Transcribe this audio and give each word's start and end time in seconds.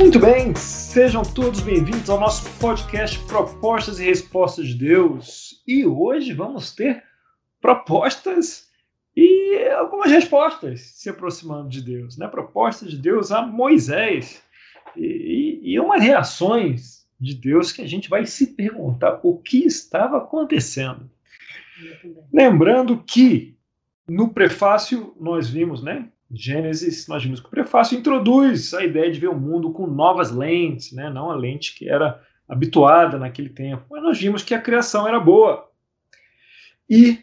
Muito 0.00 0.18
bem, 0.18 0.54
sejam 0.56 1.22
todos 1.22 1.60
bem-vindos 1.60 2.08
ao 2.08 2.18
nosso 2.18 2.50
podcast 2.58 3.18
Propostas 3.26 4.00
e 4.00 4.06
Respostas 4.06 4.68
de 4.68 4.74
Deus. 4.74 5.62
E 5.66 5.84
hoje 5.84 6.32
vamos 6.32 6.74
ter 6.74 7.04
propostas 7.60 8.70
e 9.14 9.58
algumas 9.76 10.10
respostas 10.10 10.80
se 10.80 11.10
aproximando 11.10 11.68
de 11.68 11.82
Deus, 11.82 12.16
né? 12.16 12.26
Propostas 12.28 12.90
de 12.90 12.96
Deus 12.96 13.30
a 13.30 13.42
Moisés 13.42 14.42
e, 14.96 15.60
e, 15.64 15.74
e 15.74 15.78
umas 15.78 16.02
reações 16.02 17.06
de 17.20 17.34
Deus 17.34 17.70
que 17.70 17.82
a 17.82 17.86
gente 17.86 18.08
vai 18.08 18.24
se 18.24 18.54
perguntar 18.54 19.20
o 19.22 19.36
que 19.36 19.66
estava 19.66 20.16
acontecendo. 20.16 21.10
Lembrando 22.32 23.04
que 23.06 23.54
no 24.08 24.32
prefácio 24.32 25.14
nós 25.20 25.50
vimos, 25.50 25.82
né? 25.82 26.08
Gênesis, 26.32 27.08
nós 27.08 27.24
vimos 27.24 27.40
que 27.40 27.46
o 27.46 27.50
prefácio 27.50 27.98
introduz 27.98 28.72
a 28.72 28.84
ideia 28.84 29.10
de 29.10 29.18
ver 29.18 29.28
o 29.28 29.38
mundo 29.38 29.72
com 29.72 29.86
novas 29.86 30.30
lentes, 30.30 30.92
né? 30.92 31.10
não 31.10 31.30
a 31.30 31.34
lente 31.34 31.74
que 31.74 31.88
era 31.88 32.22
habituada 32.48 33.18
naquele 33.18 33.48
tempo. 33.48 33.84
Mas 33.90 34.02
nós 34.02 34.18
vimos 34.18 34.42
que 34.42 34.54
a 34.54 34.60
criação 34.60 35.08
era 35.08 35.18
boa 35.18 35.68
e 36.88 37.18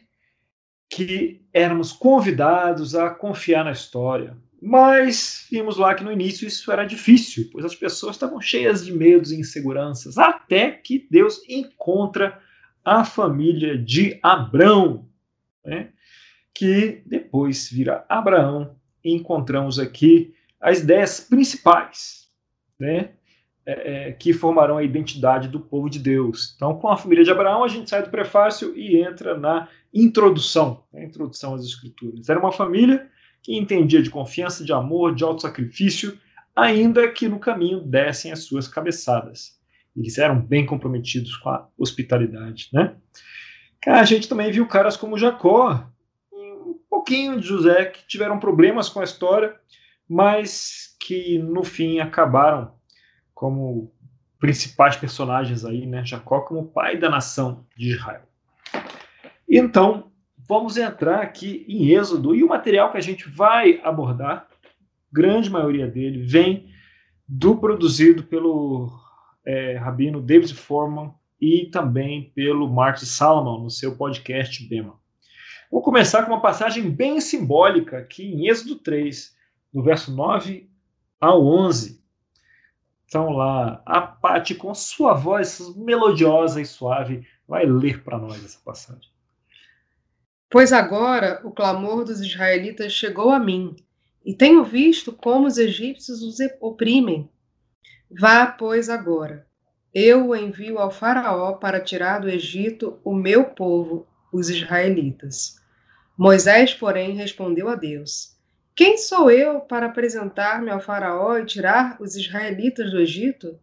que 0.90 1.42
éramos 1.54 1.92
convidados 1.92 2.96
a 2.96 3.10
confiar 3.10 3.64
na 3.64 3.72
história. 3.72 4.36
Mas 4.62 5.48
vimos 5.52 5.78
lá 5.78 5.94
que 5.94 6.04
no 6.04 6.12
início 6.12 6.48
isso 6.48 6.72
era 6.72 6.84
difícil, 6.84 7.50
pois 7.52 7.64
as 7.64 7.76
pessoas 7.76 8.16
estavam 8.16 8.42
cheias 8.42 8.86
de 8.86 8.92
medos 8.92 9.32
e 9.32 9.40
inseguranças, 9.40 10.18
até 10.18 10.72
que 10.72 11.08
Deus 11.10 11.42
encontra 11.48 12.42
a 12.84 13.06
família 13.06 13.78
de 13.78 14.20
Abrão, 14.24 15.08
né? 15.64 15.90
que 16.54 17.04
depois 17.06 17.70
vira 17.70 18.06
Abraão 18.10 18.77
encontramos 19.14 19.80
aqui 19.80 20.34
as 20.60 20.80
ideias 20.80 21.20
principais, 21.20 22.28
né? 22.80 23.12
É, 23.70 24.08
é, 24.08 24.12
que 24.14 24.32
formarão 24.32 24.78
a 24.78 24.84
identidade 24.84 25.50
do 25.50 25.60
povo 25.60 25.90
de 25.90 26.00
Deus. 26.00 26.54
Então, 26.56 26.80
com 26.80 26.88
a 26.88 26.96
família 26.96 27.26
de 27.26 27.30
Abraão, 27.30 27.66
a 27.66 27.68
gente 27.68 27.90
sai 27.90 28.02
do 28.02 28.10
prefácio 28.10 28.74
e 28.78 29.02
entra 29.02 29.38
na 29.38 29.68
introdução, 29.94 30.86
a 30.96 31.04
introdução 31.04 31.54
às 31.54 31.66
Escrituras. 31.66 32.30
Era 32.30 32.40
uma 32.40 32.54
família 32.54 33.10
que 33.44 33.58
entendia 33.58 34.02
de 34.02 34.10
confiança, 34.10 34.64
de 34.64 34.72
amor, 34.72 35.14
de 35.14 35.26
auto-sacrifício, 35.26 36.18
ainda 36.56 37.12
que 37.12 37.28
no 37.28 37.40
caminho 37.40 37.82
dessem 37.82 38.32
as 38.32 38.44
suas 38.44 38.70
cabeçadas. 38.70 39.60
Eles 39.96 40.18
eram 40.18 40.40
bem 40.40 40.66
comprometidos 40.66 41.36
com 41.36 41.50
a 41.50 41.68
hospitalidade, 41.78 42.70
né? 42.72 42.96
A 43.86 44.04
gente 44.06 44.30
também 44.30 44.52
viu 44.52 44.66
caras 44.68 44.96
como 44.96 45.18
Jacó, 45.18 45.86
pouquinho 46.90 47.40
de 47.40 47.48
José 47.48 47.86
que 47.86 48.08
tiveram 48.08 48.40
problemas 48.40 48.90
com 48.90 49.00
a 49.00 49.04
história, 49.04 49.56
mas 50.10 50.96
que 51.00 51.38
no 51.40 51.64
fim 51.64 52.00
acabaram 52.00 52.74
como 53.34 53.94
principais 54.40 54.96
personagens 54.96 55.66
aí, 55.66 55.86
né? 55.86 56.04
Jacó 56.06 56.42
como 56.42 56.68
pai 56.68 56.98
da 56.98 57.10
nação 57.10 57.66
de 57.76 57.92
Israel. 57.92 58.24
Então, 59.50 60.12
vamos 60.48 60.78
entrar 60.78 61.22
aqui 61.22 61.66
em 61.68 61.90
Êxodo 61.90 62.36
e 62.36 62.44
o 62.44 62.48
material 62.48 62.92
que 62.92 62.98
a 62.98 63.02
gente 63.02 63.30
vai 63.30 63.80
abordar, 63.84 64.48
grande 65.12 65.50
maioria 65.50 65.88
dele, 65.88 66.24
vem 66.24 66.70
do 67.28 67.58
produzido 67.58 68.24
pelo 68.24 68.92
é, 69.46 69.76
rabino 69.78 70.22
David 70.22 70.54
Forman 70.54 71.14
e 71.40 71.66
também 71.72 72.32
pelo 72.36 72.70
Martin 72.70 73.06
Salomon 73.06 73.64
no 73.64 73.70
seu 73.70 73.96
podcast 73.96 74.68
Bema. 74.68 75.00
Vou 75.70 75.82
começar 75.82 76.24
com 76.24 76.32
uma 76.32 76.42
passagem 76.42 76.90
bem 76.90 77.20
simbólica 77.20 77.98
aqui 77.98 78.24
em 78.24 78.48
Êxodo 78.48 78.76
3, 78.76 79.36
no 79.74 79.84
verso 79.84 80.16
9 80.16 80.70
ao 81.20 81.46
11. 81.46 82.02
Então 83.06 83.32
lá, 83.32 83.82
a 83.86 84.02
Pati, 84.02 84.56
com 84.56 84.74
sua 84.74 85.14
voz 85.14 85.76
melodiosa 85.76 86.62
e 86.62 86.66
suave, 86.66 87.28
vai 87.48 87.66
ler 87.66 88.04
para 88.04 88.18
nós 88.18 88.44
essa 88.44 88.60
passagem. 88.64 89.10
Pois 90.50 90.72
agora 90.72 91.42
o 91.44 91.52
clamor 91.52 92.06
dos 92.06 92.22
israelitas 92.22 92.94
chegou 92.94 93.30
a 93.30 93.40
mim, 93.40 93.76
e 94.26 94.34
tenho 94.34 94.64
visto 94.64 95.12
como 95.12 95.48
os 95.48 95.58
egípcios 95.58 96.22
os 96.22 96.38
oprimem. 96.62 97.30
Vá, 98.10 98.46
pois, 98.46 98.90
agora. 98.90 99.48
Eu 99.94 100.28
o 100.28 100.36
envio 100.36 100.80
ao 100.80 100.92
Faraó 100.92 101.54
para 101.54 101.82
tirar 101.82 102.20
do 102.20 102.30
Egito 102.30 103.00
o 103.04 103.14
meu 103.14 103.46
povo, 103.46 104.06
os 104.32 104.50
israelitas. 104.50 105.60
Moisés, 106.18 106.74
porém, 106.74 107.16
respondeu 107.16 107.70
a 107.70 107.76
Deus: 107.76 108.36
Quem 108.76 108.98
sou 108.98 109.30
eu 109.30 109.62
para 109.62 109.88
apresentar-me 109.88 110.70
ao 110.70 110.80
Faraó 110.80 111.38
e 111.38 111.46
tirar 111.46 111.98
os 112.00 112.16
israelitas 112.16 112.92
do 112.92 113.00
Egito? 113.00 113.60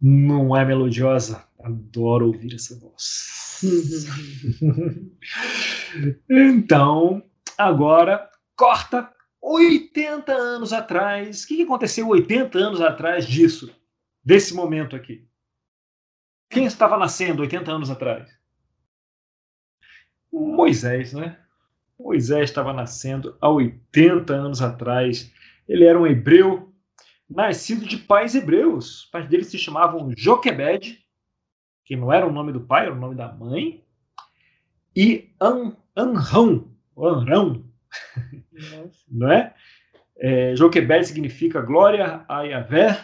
Não 0.00 0.56
é 0.56 0.64
melodiosa? 0.64 1.44
Adoro 1.62 2.26
ouvir 2.26 2.54
essa 2.54 2.78
voz. 2.78 3.60
então, 6.30 7.22
agora 7.58 8.30
corta 8.56 9.12
80 9.42 10.32
anos 10.32 10.72
atrás. 10.72 11.44
O 11.44 11.48
que 11.48 11.62
aconteceu 11.62 12.08
80 12.08 12.58
anos 12.58 12.80
atrás 12.80 13.26
disso? 13.26 13.70
Desse 14.24 14.54
momento 14.54 14.96
aqui? 14.96 15.28
Quem 16.50 16.64
estava 16.64 16.98
nascendo 16.98 17.42
80 17.42 17.70
anos 17.70 17.90
atrás? 17.90 18.39
Moisés, 20.32 21.12
né? 21.12 21.36
Moisés 21.98 22.48
estava 22.50 22.72
nascendo 22.72 23.36
há 23.40 23.48
80 23.48 24.32
anos 24.32 24.62
atrás. 24.62 25.32
Ele 25.68 25.84
era 25.84 25.98
um 25.98 26.06
hebreu, 26.06 26.72
nascido 27.28 27.86
de 27.86 27.96
pais 27.96 28.34
hebreus. 28.34 29.02
Os 29.02 29.06
pais 29.06 29.28
dele 29.28 29.44
se 29.44 29.58
chamavam 29.58 30.12
Joquebed, 30.16 30.98
que 31.84 31.96
não 31.96 32.12
era 32.12 32.26
o 32.26 32.32
nome 32.32 32.52
do 32.52 32.60
pai, 32.60 32.86
era 32.86 32.94
o 32.94 32.98
nome 32.98 33.14
da 33.14 33.32
mãe, 33.32 33.84
e 34.94 35.30
An, 35.40 35.76
Anrão, 35.96 36.68
Anrão, 36.96 37.64
não 39.10 39.30
é? 39.30 39.54
é 40.16 40.54
Joquebed 40.56 41.06
significa 41.06 41.60
glória 41.60 42.24
a 42.28 42.42
Yahvé, 42.42 42.98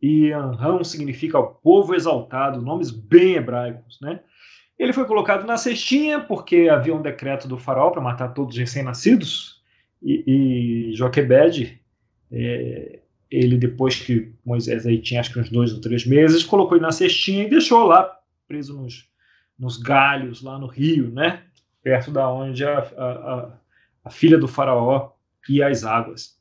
e 0.00 0.30
Anrão 0.30 0.84
significa 0.84 1.38
o 1.38 1.54
povo 1.54 1.94
exaltado, 1.94 2.62
nomes 2.62 2.90
bem 2.90 3.34
hebraicos, 3.34 3.98
né? 4.00 4.20
Ele 4.78 4.92
foi 4.92 5.06
colocado 5.06 5.46
na 5.46 5.56
cestinha 5.56 6.20
porque 6.20 6.68
havia 6.68 6.94
um 6.94 7.00
decreto 7.00 7.48
do 7.48 7.58
faraó 7.58 7.90
para 7.90 8.02
matar 8.02 8.28
todos 8.34 8.54
os 8.54 8.60
recém-nascidos. 8.60 9.62
E, 10.02 10.90
e 10.90 10.94
Joquebed, 10.94 11.80
é, 12.30 12.98
ele 13.30 13.56
depois 13.56 13.96
que 13.96 14.32
Moisés 14.44 14.86
aí 14.86 15.00
tinha 15.00 15.20
acho 15.20 15.32
que 15.32 15.40
uns 15.40 15.50
dois 15.50 15.72
ou 15.72 15.80
três 15.80 16.06
meses, 16.06 16.44
colocou 16.44 16.76
ele 16.76 16.84
na 16.84 16.92
cestinha 16.92 17.44
e 17.44 17.50
deixou 17.50 17.84
lá 17.84 18.18
preso 18.46 18.80
nos, 18.80 19.08
nos 19.58 19.76
galhos 19.78 20.42
lá 20.42 20.58
no 20.58 20.66
rio, 20.66 21.10
né? 21.10 21.42
Perto 21.82 22.10
da 22.10 22.28
onde 22.30 22.64
a, 22.64 22.78
a, 22.78 23.52
a 24.04 24.10
filha 24.10 24.38
do 24.38 24.46
faraó 24.46 25.12
ia 25.48 25.68
às 25.68 25.84
águas. 25.84 26.36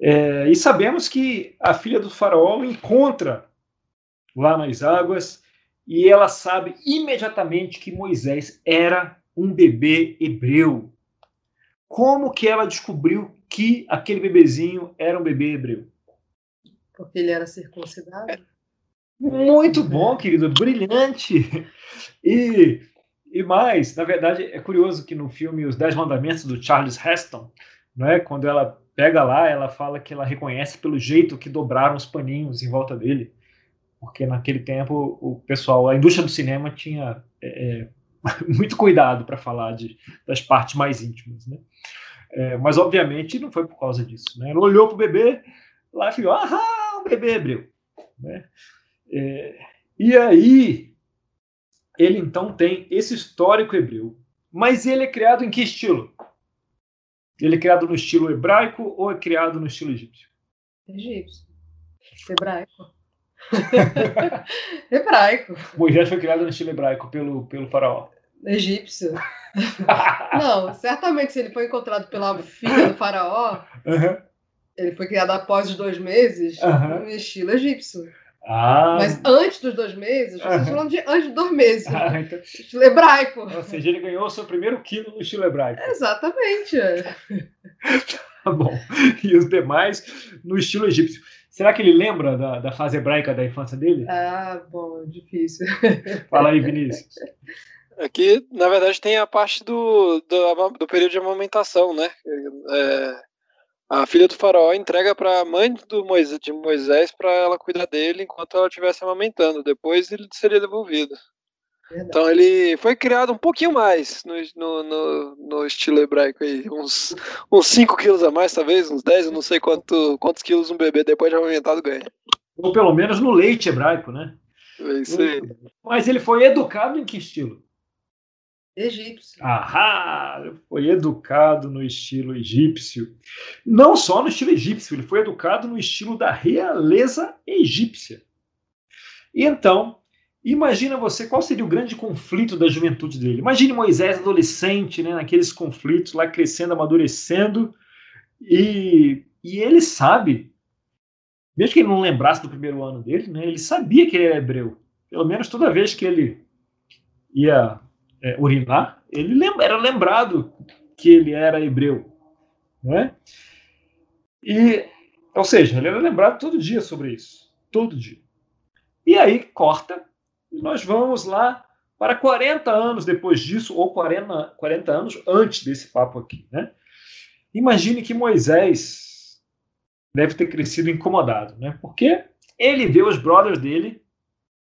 É, 0.00 0.48
e 0.48 0.56
sabemos 0.56 1.08
que 1.08 1.54
a 1.60 1.74
filha 1.74 2.00
do 2.00 2.10
faraó 2.10 2.64
encontra 2.64 3.44
lá 4.34 4.56
nas 4.56 4.82
águas 4.82 5.42
e 5.86 6.08
ela 6.08 6.28
sabe 6.28 6.74
imediatamente 6.86 7.78
que 7.80 7.92
Moisés 7.92 8.60
era 8.64 9.16
um 9.36 9.52
bebê 9.52 10.16
hebreu. 10.20 10.92
Como 11.88 12.30
que 12.30 12.48
ela 12.48 12.66
descobriu 12.66 13.36
que 13.48 13.84
aquele 13.88 14.20
bebezinho 14.20 14.94
era 14.96 15.18
um 15.18 15.22
bebê 15.22 15.52
hebreu? 15.52 15.86
Porque 16.94 17.18
ele 17.18 17.30
era 17.30 17.46
circuncidado. 17.46 18.42
Muito 19.18 19.82
bom, 19.82 20.16
querido, 20.16 20.48
brilhante. 20.50 21.66
E, 22.24 22.80
e 23.30 23.42
mais, 23.42 23.94
na 23.94 24.04
verdade, 24.04 24.44
é 24.44 24.58
curioso 24.60 25.04
que 25.04 25.14
no 25.14 25.28
filme 25.28 25.66
Os 25.66 25.76
Dez 25.76 25.94
Mandamentos 25.94 26.44
do 26.44 26.60
Charles 26.62 26.98
Heston, 27.04 27.52
não 27.94 28.08
é? 28.08 28.18
quando 28.18 28.48
ela 28.48 28.80
pega 28.94 29.22
lá, 29.22 29.48
ela 29.48 29.68
fala 29.68 30.00
que 30.00 30.14
ela 30.14 30.24
reconhece 30.24 30.78
pelo 30.78 30.98
jeito 30.98 31.36
que 31.36 31.48
dobraram 31.48 31.96
os 31.96 32.06
paninhos 32.06 32.62
em 32.62 32.70
volta 32.70 32.96
dele 32.96 33.32
porque 34.02 34.26
naquele 34.26 34.58
tempo 34.58 35.16
o 35.22 35.40
pessoal, 35.46 35.88
a 35.88 35.94
indústria 35.94 36.26
do 36.26 36.28
cinema 36.28 36.72
tinha 36.72 37.22
é, 37.40 37.82
é 37.82 37.88
muito 38.48 38.76
cuidado 38.76 39.24
para 39.24 39.36
falar 39.36 39.76
de, 39.76 39.96
das 40.26 40.40
partes 40.40 40.74
mais 40.74 41.00
íntimas, 41.00 41.46
né? 41.46 41.56
É, 42.32 42.56
mas 42.56 42.78
obviamente 42.78 43.38
não 43.38 43.52
foi 43.52 43.64
por 43.64 43.78
causa 43.78 44.04
disso, 44.04 44.40
né? 44.40 44.50
Ela 44.50 44.58
olhou 44.58 44.88
para 44.88 44.94
o 44.94 44.98
bebê 44.98 45.40
lá 45.92 46.08
e 46.08 46.12
falou: 46.12 46.32
ah, 46.32 47.00
um 47.00 47.08
bebê 47.08 47.34
hebreu, 47.34 47.68
né? 48.18 48.48
É, 49.08 49.58
e 49.96 50.16
aí 50.16 50.92
ele 51.96 52.18
então 52.18 52.56
tem 52.56 52.88
esse 52.90 53.14
histórico 53.14 53.76
hebreu, 53.76 54.18
mas 54.50 54.84
ele 54.84 55.04
é 55.04 55.12
criado 55.12 55.44
em 55.44 55.50
que 55.50 55.62
estilo? 55.62 56.12
Ele 57.40 57.54
é 57.54 57.60
criado 57.60 57.86
no 57.86 57.94
estilo 57.94 58.32
hebraico 58.32 58.82
ou 58.98 59.12
é 59.12 59.14
criado 59.16 59.60
no 59.60 59.66
estilo 59.68 59.92
egípcio? 59.92 60.28
Egípcio, 60.88 61.46
hebraico. 62.30 63.01
hebraico. 64.90 65.54
Moisés 65.76 66.08
foi 66.08 66.18
criado 66.18 66.42
no 66.42 66.48
estilo 66.48 66.70
hebraico 66.70 67.10
pelo, 67.10 67.46
pelo 67.46 67.68
faraó. 67.68 68.08
Egípcio. 68.44 69.14
Não, 70.38 70.72
certamente 70.74 71.32
se 71.32 71.40
ele 71.40 71.50
foi 71.50 71.66
encontrado 71.66 72.08
pela 72.08 72.38
filha 72.42 72.88
do 72.88 72.94
faraó, 72.94 73.62
uhum. 73.86 74.16
Ele 74.76 74.96
foi 74.96 75.06
criado 75.06 75.30
após 75.30 75.68
os 75.68 75.76
dois 75.76 75.98
meses 75.98 76.60
Aham. 76.62 77.00
no 77.00 77.08
estilo 77.10 77.50
egípcio. 77.52 78.10
Ah, 78.44 78.96
Mas 78.98 79.20
antes 79.24 79.60
dos 79.60 79.74
dois 79.74 79.94
meses, 79.94 80.40
vocês 80.42 80.68
falando 80.68 80.90
de 80.90 80.98
antes 81.06 81.26
dos 81.26 81.34
dois 81.34 81.52
meses. 81.52 81.86
ah, 81.94 82.18
então, 82.18 82.38
Estilo 82.40 82.82
hebraico. 82.82 83.40
ou 83.42 83.62
seja, 83.62 83.88
ele 83.88 84.00
ganhou 84.00 84.24
o 84.24 84.30
seu 84.30 84.44
primeiro 84.44 84.80
quilo 84.82 85.12
no 85.14 85.20
estilo 85.20 85.44
hebraico. 85.44 85.82
Exatamente. 85.82 86.76
Tá 88.44 88.50
bom. 88.50 88.76
E 89.22 89.36
os 89.36 89.48
demais 89.48 90.04
no 90.42 90.58
estilo 90.58 90.88
egípcio. 90.88 91.22
Será 91.52 91.70
que 91.74 91.82
ele 91.82 91.92
lembra 91.92 92.38
da, 92.38 92.60
da 92.60 92.72
fase 92.72 92.96
hebraica 92.96 93.34
da 93.34 93.44
infância 93.44 93.76
dele? 93.76 94.06
Ah, 94.08 94.62
bom, 94.70 95.04
difícil. 95.06 95.66
Fala 96.30 96.48
aí, 96.48 96.60
Vinícius. 96.60 97.14
Aqui, 97.98 98.46
na 98.50 98.70
verdade, 98.70 98.98
tem 98.98 99.18
a 99.18 99.26
parte 99.26 99.62
do, 99.62 100.24
do, 100.26 100.70
do 100.70 100.86
período 100.86 101.10
de 101.10 101.18
amamentação, 101.18 101.94
né? 101.94 102.10
É, 102.70 103.22
a 103.90 104.06
filha 104.06 104.26
do 104.26 104.34
faraó 104.34 104.72
entrega 104.72 105.14
para 105.14 105.40
a 105.40 105.44
mãe 105.44 105.74
do 105.90 106.02
Moisés, 106.06 106.40
de 106.40 106.54
Moisés 106.54 107.12
para 107.12 107.30
ela 107.30 107.58
cuidar 107.58 107.86
dele 107.86 108.22
enquanto 108.22 108.56
ela 108.56 108.68
estivesse 108.68 109.04
amamentando. 109.04 109.62
Depois 109.62 110.10
ele 110.10 110.26
seria 110.32 110.58
devolvido. 110.58 111.14
Verdade. 111.92 112.08
Então 112.08 112.30
ele 112.30 112.76
foi 112.78 112.96
criado 112.96 113.32
um 113.32 113.38
pouquinho 113.38 113.72
mais 113.72 114.24
no, 114.24 114.34
no, 114.56 114.82
no, 114.82 115.36
no 115.36 115.66
estilo 115.66 115.98
hebraico 115.98 116.42
aí. 116.42 116.64
Uns, 116.70 117.14
uns 117.52 117.66
5 117.66 117.96
quilos 117.96 118.22
a 118.22 118.30
mais, 118.30 118.54
talvez, 118.54 118.90
uns 118.90 119.02
10, 119.02 119.26
eu 119.26 119.32
não 119.32 119.42
sei 119.42 119.60
quanto, 119.60 120.16
quantos 120.18 120.42
quilos 120.42 120.70
um 120.70 120.76
bebê 120.76 121.04
depois 121.04 121.30
de 121.30 121.36
amamentado 121.36 121.82
ganha. 121.82 122.10
Ou 122.56 122.72
pelo 122.72 122.94
menos 122.94 123.20
no 123.20 123.30
leite 123.30 123.68
hebraico, 123.68 124.10
né? 124.10 124.34
É 124.80 124.92
isso 125.00 125.20
aí. 125.20 125.42
Mas 125.84 126.08
ele 126.08 126.18
foi 126.18 126.44
educado 126.44 126.98
em 126.98 127.04
que 127.04 127.18
estilo? 127.18 127.62
Egípcio. 128.74 129.44
Ahá! 129.44 130.50
Foi 130.70 130.88
educado 130.88 131.70
no 131.70 131.82
estilo 131.82 132.34
egípcio. 132.34 133.14
Não 133.66 133.94
só 133.94 134.22
no 134.22 134.28
estilo 134.28 134.52
egípcio, 134.52 134.94
ele 134.94 135.02
foi 135.02 135.20
educado 135.20 135.68
no 135.68 135.78
estilo 135.78 136.16
da 136.16 136.30
realeza 136.30 137.34
egípcia. 137.46 138.22
E 139.34 139.44
então, 139.44 140.01
imagina 140.44 140.96
você 140.96 141.26
qual 141.26 141.42
seria 141.42 141.64
o 141.64 141.68
grande 141.68 141.94
conflito 141.94 142.56
da 142.56 142.68
juventude 142.68 143.18
dele. 143.18 143.38
Imagine 143.38 143.72
Moisés 143.72 144.18
adolescente, 144.18 145.02
né, 145.02 145.14
naqueles 145.14 145.52
conflitos 145.52 146.12
lá 146.12 146.26
crescendo, 146.26 146.72
amadurecendo, 146.72 147.74
e, 148.40 149.24
e 149.42 149.58
ele 149.58 149.80
sabe, 149.80 150.52
mesmo 151.56 151.74
que 151.74 151.80
ele 151.80 151.88
não 151.88 152.00
lembrasse 152.00 152.42
do 152.42 152.48
primeiro 152.48 152.82
ano 152.82 153.02
dele, 153.02 153.28
né, 153.28 153.46
ele 153.46 153.58
sabia 153.58 154.08
que 154.08 154.16
ele 154.16 154.24
era 154.26 154.38
hebreu. 154.38 154.78
Pelo 155.10 155.24
menos 155.26 155.48
toda 155.48 155.72
vez 155.72 155.94
que 155.94 156.04
ele 156.04 156.38
ia 157.34 157.78
é, 158.22 158.36
urinar, 158.38 159.02
ele 159.10 159.34
lem- 159.34 159.60
era 159.60 159.76
lembrado 159.76 160.52
que 160.96 161.10
ele 161.10 161.32
era 161.32 161.60
hebreu, 161.60 162.10
né? 162.82 163.14
E, 164.42 164.84
ou 165.34 165.44
seja, 165.44 165.78
ele 165.78 165.88
era 165.88 165.98
lembrado 165.98 166.38
todo 166.38 166.58
dia 166.58 166.80
sobre 166.80 167.12
isso, 167.12 167.52
todo 167.70 167.96
dia. 167.96 168.18
E 169.06 169.16
aí 169.18 169.40
corta 169.40 170.04
e 170.52 170.60
nós 170.60 170.84
vamos 170.84 171.24
lá 171.24 171.64
para 171.98 172.14
40 172.14 172.70
anos 172.70 173.04
depois 173.04 173.40
disso, 173.40 173.76
ou 173.76 173.92
40, 173.92 174.54
40 174.56 174.92
anos 174.92 175.22
antes 175.26 175.64
desse 175.64 175.88
papo 175.88 176.18
aqui, 176.18 176.46
né? 176.50 176.72
Imagine 177.54 178.02
que 178.02 178.14
Moisés 178.14 179.40
deve 180.14 180.34
ter 180.34 180.46
crescido 180.46 180.90
incomodado, 180.90 181.56
né? 181.58 181.78
Porque 181.80 182.24
ele 182.58 182.86
vê 182.86 183.02
os 183.02 183.18
brothers 183.18 183.58
dele 183.58 184.02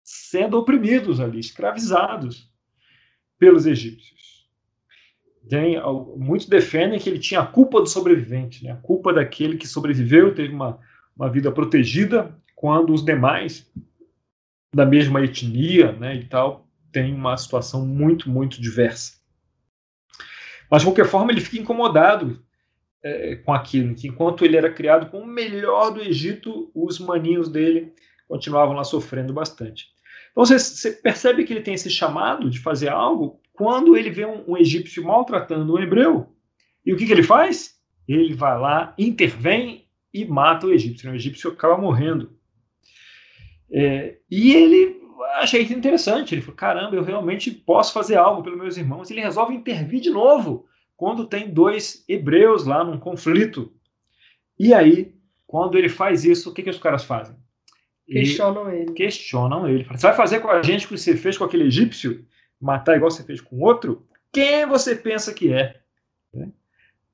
sendo 0.03 0.57
oprimidos 0.57 1.19
ali, 1.19 1.39
escravizados 1.39 2.49
pelos 3.37 3.65
egípcios. 3.65 4.47
Tem, 5.49 5.77
muitos 6.15 6.47
defendem 6.47 6.99
que 6.99 7.09
ele 7.09 7.19
tinha 7.19 7.41
a 7.41 7.45
culpa 7.45 7.81
do 7.81 7.87
sobrevivente, 7.87 8.63
né? 8.63 8.71
a 8.71 8.77
culpa 8.77 9.11
daquele 9.11 9.57
que 9.57 9.67
sobreviveu, 9.67 10.33
teve 10.33 10.53
uma, 10.53 10.79
uma 11.15 11.29
vida 11.29 11.51
protegida, 11.51 12.35
quando 12.55 12.93
os 12.93 13.03
demais 13.03 13.69
da 14.73 14.85
mesma 14.85 15.21
etnia 15.23 15.91
né, 15.93 16.15
e 16.15 16.25
tal 16.25 16.67
têm 16.91 17.13
uma 17.13 17.37
situação 17.37 17.85
muito, 17.85 18.29
muito 18.29 18.61
diversa. 18.61 19.19
Mas, 20.69 20.81
de 20.81 20.87
qualquer 20.87 21.05
forma, 21.05 21.31
ele 21.31 21.41
fica 21.41 21.61
incomodado 21.61 22.41
é, 23.03 23.35
com 23.35 23.53
aquilo, 23.53 23.95
que 23.95 24.07
enquanto 24.07 24.45
ele 24.45 24.55
era 24.55 24.71
criado 24.71 25.09
com 25.09 25.19
o 25.19 25.27
melhor 25.27 25.91
do 25.91 26.01
Egito, 26.01 26.71
os 26.73 26.99
maninhos 26.99 27.49
dele 27.49 27.93
continuavam 28.27 28.75
lá 28.75 28.83
sofrendo 28.83 29.33
bastante. 29.33 29.87
Então 30.31 30.45
você, 30.45 30.57
você 30.57 30.91
percebe 30.91 31.43
que 31.43 31.51
ele 31.51 31.61
tem 31.61 31.73
esse 31.73 31.89
chamado 31.89 32.49
de 32.49 32.59
fazer 32.59 32.89
algo 32.89 33.41
quando 33.53 33.97
ele 33.97 34.09
vê 34.09 34.25
um, 34.25 34.51
um 34.51 34.57
egípcio 34.57 35.03
maltratando 35.03 35.73
um 35.73 35.79
hebreu. 35.79 36.33
E 36.85 36.93
o 36.93 36.97
que, 36.97 37.05
que 37.05 37.11
ele 37.11 37.23
faz? 37.23 37.75
Ele 38.07 38.33
vai 38.33 38.57
lá, 38.57 38.93
intervém 38.97 39.87
e 40.13 40.25
mata 40.25 40.67
o 40.67 40.73
egípcio. 40.73 41.07
né? 41.07 41.13
O 41.13 41.15
egípcio 41.15 41.51
acaba 41.51 41.77
morrendo. 41.77 42.31
É, 43.71 44.17
e 44.29 44.53
ele 44.53 45.01
achei 45.35 45.61
isso 45.63 45.73
interessante. 45.73 46.33
Ele 46.35 46.41
falou: 46.41 46.55
caramba, 46.55 46.95
eu 46.95 47.03
realmente 47.03 47.51
posso 47.51 47.93
fazer 47.93 48.15
algo 48.17 48.43
pelos 48.43 48.59
meus 48.59 48.77
irmãos. 48.77 49.09
Ele 49.09 49.21
resolve 49.21 49.53
intervir 49.55 50.01
de 50.01 50.09
novo 50.09 50.65
quando 50.97 51.25
tem 51.25 51.49
dois 51.51 52.03
hebreus 52.07 52.65
lá 52.65 52.83
num 52.83 52.99
conflito. 52.99 53.73
E 54.59 54.73
aí, 54.73 55.15
quando 55.47 55.77
ele 55.77 55.89
faz 55.89 56.23
isso, 56.25 56.49
o 56.49 56.53
que, 56.53 56.61
que 56.63 56.69
os 56.69 56.77
caras 56.77 57.03
fazem? 57.03 57.35
E- 58.07 58.13
Questionam 58.13 58.69
ele. 58.71 58.93
questionam 58.93 59.67
ele. 59.67 59.83
Você 59.85 60.07
vai 60.07 60.15
fazer 60.15 60.39
com 60.41 60.49
a 60.49 60.61
gente 60.61 60.85
o 60.85 60.89
que 60.89 60.97
você 60.97 61.15
fez 61.15 61.37
com 61.37 61.43
aquele 61.45 61.63
egípcio? 61.65 62.25
Matar 62.59 62.97
igual 62.97 63.09
você 63.09 63.23
fez 63.23 63.41
com 63.41 63.59
outro? 63.61 64.05
Quem 64.31 64.65
você 64.67 64.95
pensa 64.95 65.33
que 65.33 65.51
é? 65.51 65.81
Né? 66.33 66.51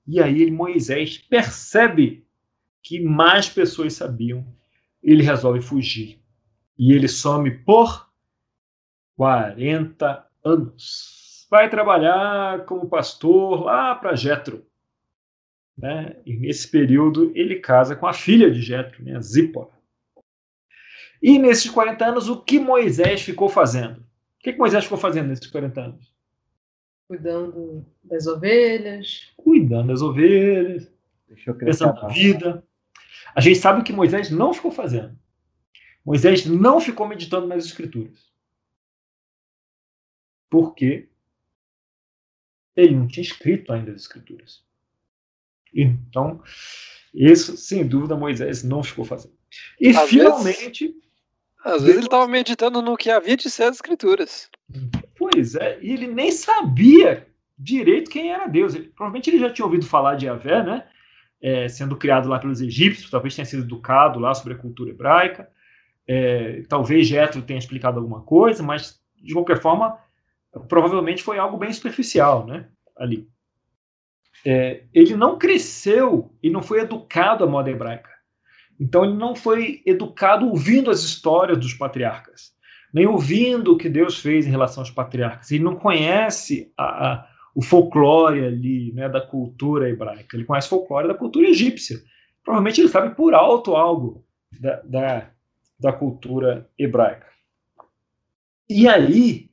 E 0.06 0.22
aí 0.22 0.52
Moisés 0.52 1.18
percebe 1.18 2.26
que 2.84 3.00
mais 3.00 3.48
pessoas 3.48 3.94
sabiam. 3.94 4.46
Ele 5.02 5.24
resolve 5.24 5.62
fugir. 5.62 6.20
E 6.78 6.94
ele 6.94 7.08
some 7.08 7.50
por 7.50 8.10
40 9.16 10.28
anos. 10.44 11.48
Vai 11.50 11.70
trabalhar 11.70 12.66
como 12.66 12.90
pastor 12.90 13.64
lá 13.64 13.96
para 13.96 14.16
Jetro. 14.16 14.66
Né? 15.78 16.16
E 16.26 16.36
nesse 16.36 16.70
período 16.70 17.32
ele 17.36 17.60
casa 17.60 17.96
com 17.96 18.08
a 18.08 18.14
filha 18.14 18.50
de 18.52 18.62
Jetro, 18.62 19.04
né? 19.04 19.20
Zípora. 19.22 19.78
E 21.22 21.40
nesses 21.40 21.70
40 21.70 22.06
anos, 22.06 22.30
o 22.30 22.42
que 22.42 22.60
Moisés 22.60 23.22
ficou 23.22 23.50
fazendo? 23.50 24.00
O 24.00 24.40
que, 24.40 24.54
que 24.54 24.60
Moisés 24.60 24.84
ficou 24.84 24.98
fazendo 24.98 25.30
nesses 25.30 25.48
40 25.48 25.82
anos? 25.82 26.14
Cuidando 27.08 27.86
das 28.04 28.28
ovelhas. 28.28 29.34
Cuidando 29.36 29.88
das 29.88 30.02
ovelhas, 30.02 30.92
Deixa 31.28 31.50
eu 31.50 31.56
crescer 31.56 31.86
pensando 31.86 32.02
na 32.02 32.08
vida. 32.10 32.64
A 33.36 33.42
gente 33.42 33.60
sabe 33.60 33.82
o 33.82 33.84
que 33.84 33.94
Moisés 33.94 34.30
não 34.30 34.54
ficou 34.54 34.72
fazendo. 34.72 35.18
Moisés 36.08 36.46
não 36.46 36.80
ficou 36.80 37.06
meditando 37.06 37.48
nas 37.48 37.66
escrituras. 37.66 38.32
Porque 40.50 41.10
ele 42.78 42.96
não 42.96 43.10
tinha 43.10 43.22
escrito 43.26 43.74
ainda 43.74 43.92
as 43.92 44.04
escrituras. 44.04 44.64
Então, 45.74 46.42
isso, 47.14 47.58
sem 47.58 47.86
dúvida, 47.86 48.16
Moisés 48.16 48.64
não 48.64 48.82
ficou 48.82 49.04
fazendo. 49.04 49.36
E 49.82 49.90
Às 49.90 50.10
finalmente, 50.10 50.96
Às 51.62 51.82
vezes 51.82 51.98
ele 51.98 52.06
estava 52.06 52.26
meditando 52.26 52.82
no 52.82 52.96
que 52.96 53.10
havia 53.10 53.36
de 53.36 53.50
ser 53.50 53.64
as 53.64 53.76
escrituras. 53.76 54.50
Pois 55.18 55.56
é, 55.56 55.78
e 55.82 55.92
ele 55.92 56.08
nem 56.08 56.32
sabia 56.32 57.28
direito 57.60 58.10
quem 58.10 58.32
era 58.32 58.48
Deus. 58.48 58.74
Ele- 58.76 58.88
provavelmente 58.96 59.30
ele 59.30 59.40
já 59.40 59.52
tinha 59.52 59.66
ouvido 59.66 59.86
falar 59.86 60.16
de 60.16 60.28
Yahvé, 60.28 60.64
né? 60.64 60.90
É, 61.42 61.68
sendo 61.68 61.98
criado 61.98 62.30
lá 62.30 62.40
pelos 62.40 62.62
egípcios, 62.62 63.10
talvez 63.12 63.36
tenha 63.36 63.46
sido 63.46 63.64
educado 63.64 64.20
lá 64.20 64.34
sobre 64.34 64.54
a 64.54 64.58
cultura 64.58 64.92
hebraica. 64.92 65.52
É, 66.08 66.64
talvez 66.70 67.08
Jetro 67.08 67.42
tenha 67.42 67.60
explicado 67.60 68.00
alguma 68.00 68.22
coisa, 68.22 68.64
mas 68.64 69.02
de 69.22 69.34
qualquer 69.34 69.62
forma, 69.62 69.98
provavelmente 70.70 71.24
foi 71.24 71.38
algo 71.38 71.58
bem 71.58 71.72
superficial, 71.74 72.46
né? 72.46 72.68
Ali. 72.98 73.28
É, 74.46 74.84
ele 74.94 75.16
não 75.16 75.38
cresceu 75.38 76.32
e 76.42 76.50
não 76.50 76.62
foi 76.62 76.82
educado 76.82 77.44
à 77.44 77.48
moda 77.48 77.70
hebraica. 77.70 78.10
Então 78.80 79.04
ele 79.04 79.16
não 79.16 79.36
foi 79.36 79.82
educado 79.86 80.48
ouvindo 80.48 80.92
as 80.92 81.02
histórias 81.02 81.58
dos 81.58 81.74
patriarcas 81.74 82.56
nem 82.94 83.06
ouvindo 83.06 83.74
o 83.74 83.78
que 83.78 83.90
Deus 83.90 84.20
fez 84.20 84.48
em 84.48 84.50
relação 84.50 84.82
aos 84.82 84.92
patriarcas. 84.92 85.52
Ele 85.52 85.64
não 85.64 85.76
conhece 85.76 86.72
a, 86.78 86.84
a, 86.84 87.28
o 87.54 87.62
folclore 87.62 88.44
ali, 88.44 88.94
né, 88.94 89.10
da 89.10 89.22
cultura 89.22 89.90
hebraica. 89.90 90.36
Ele 90.36 90.46
conhece 90.46 90.68
o 90.68 90.72
folclore 90.72 91.08
da 91.08 91.14
cultura 91.14 91.48
egípcia. 91.48 91.98
Provavelmente 92.44 92.82
ele 92.82 92.90
sabe 92.90 93.16
por 93.16 93.34
alto 93.34 93.76
algo 93.76 94.26
da, 94.60 94.82
da, 94.84 95.30
da 95.80 95.94
cultura 95.94 96.70
hebraica. 96.78 97.28
E 98.70 98.88
aí, 98.88 99.50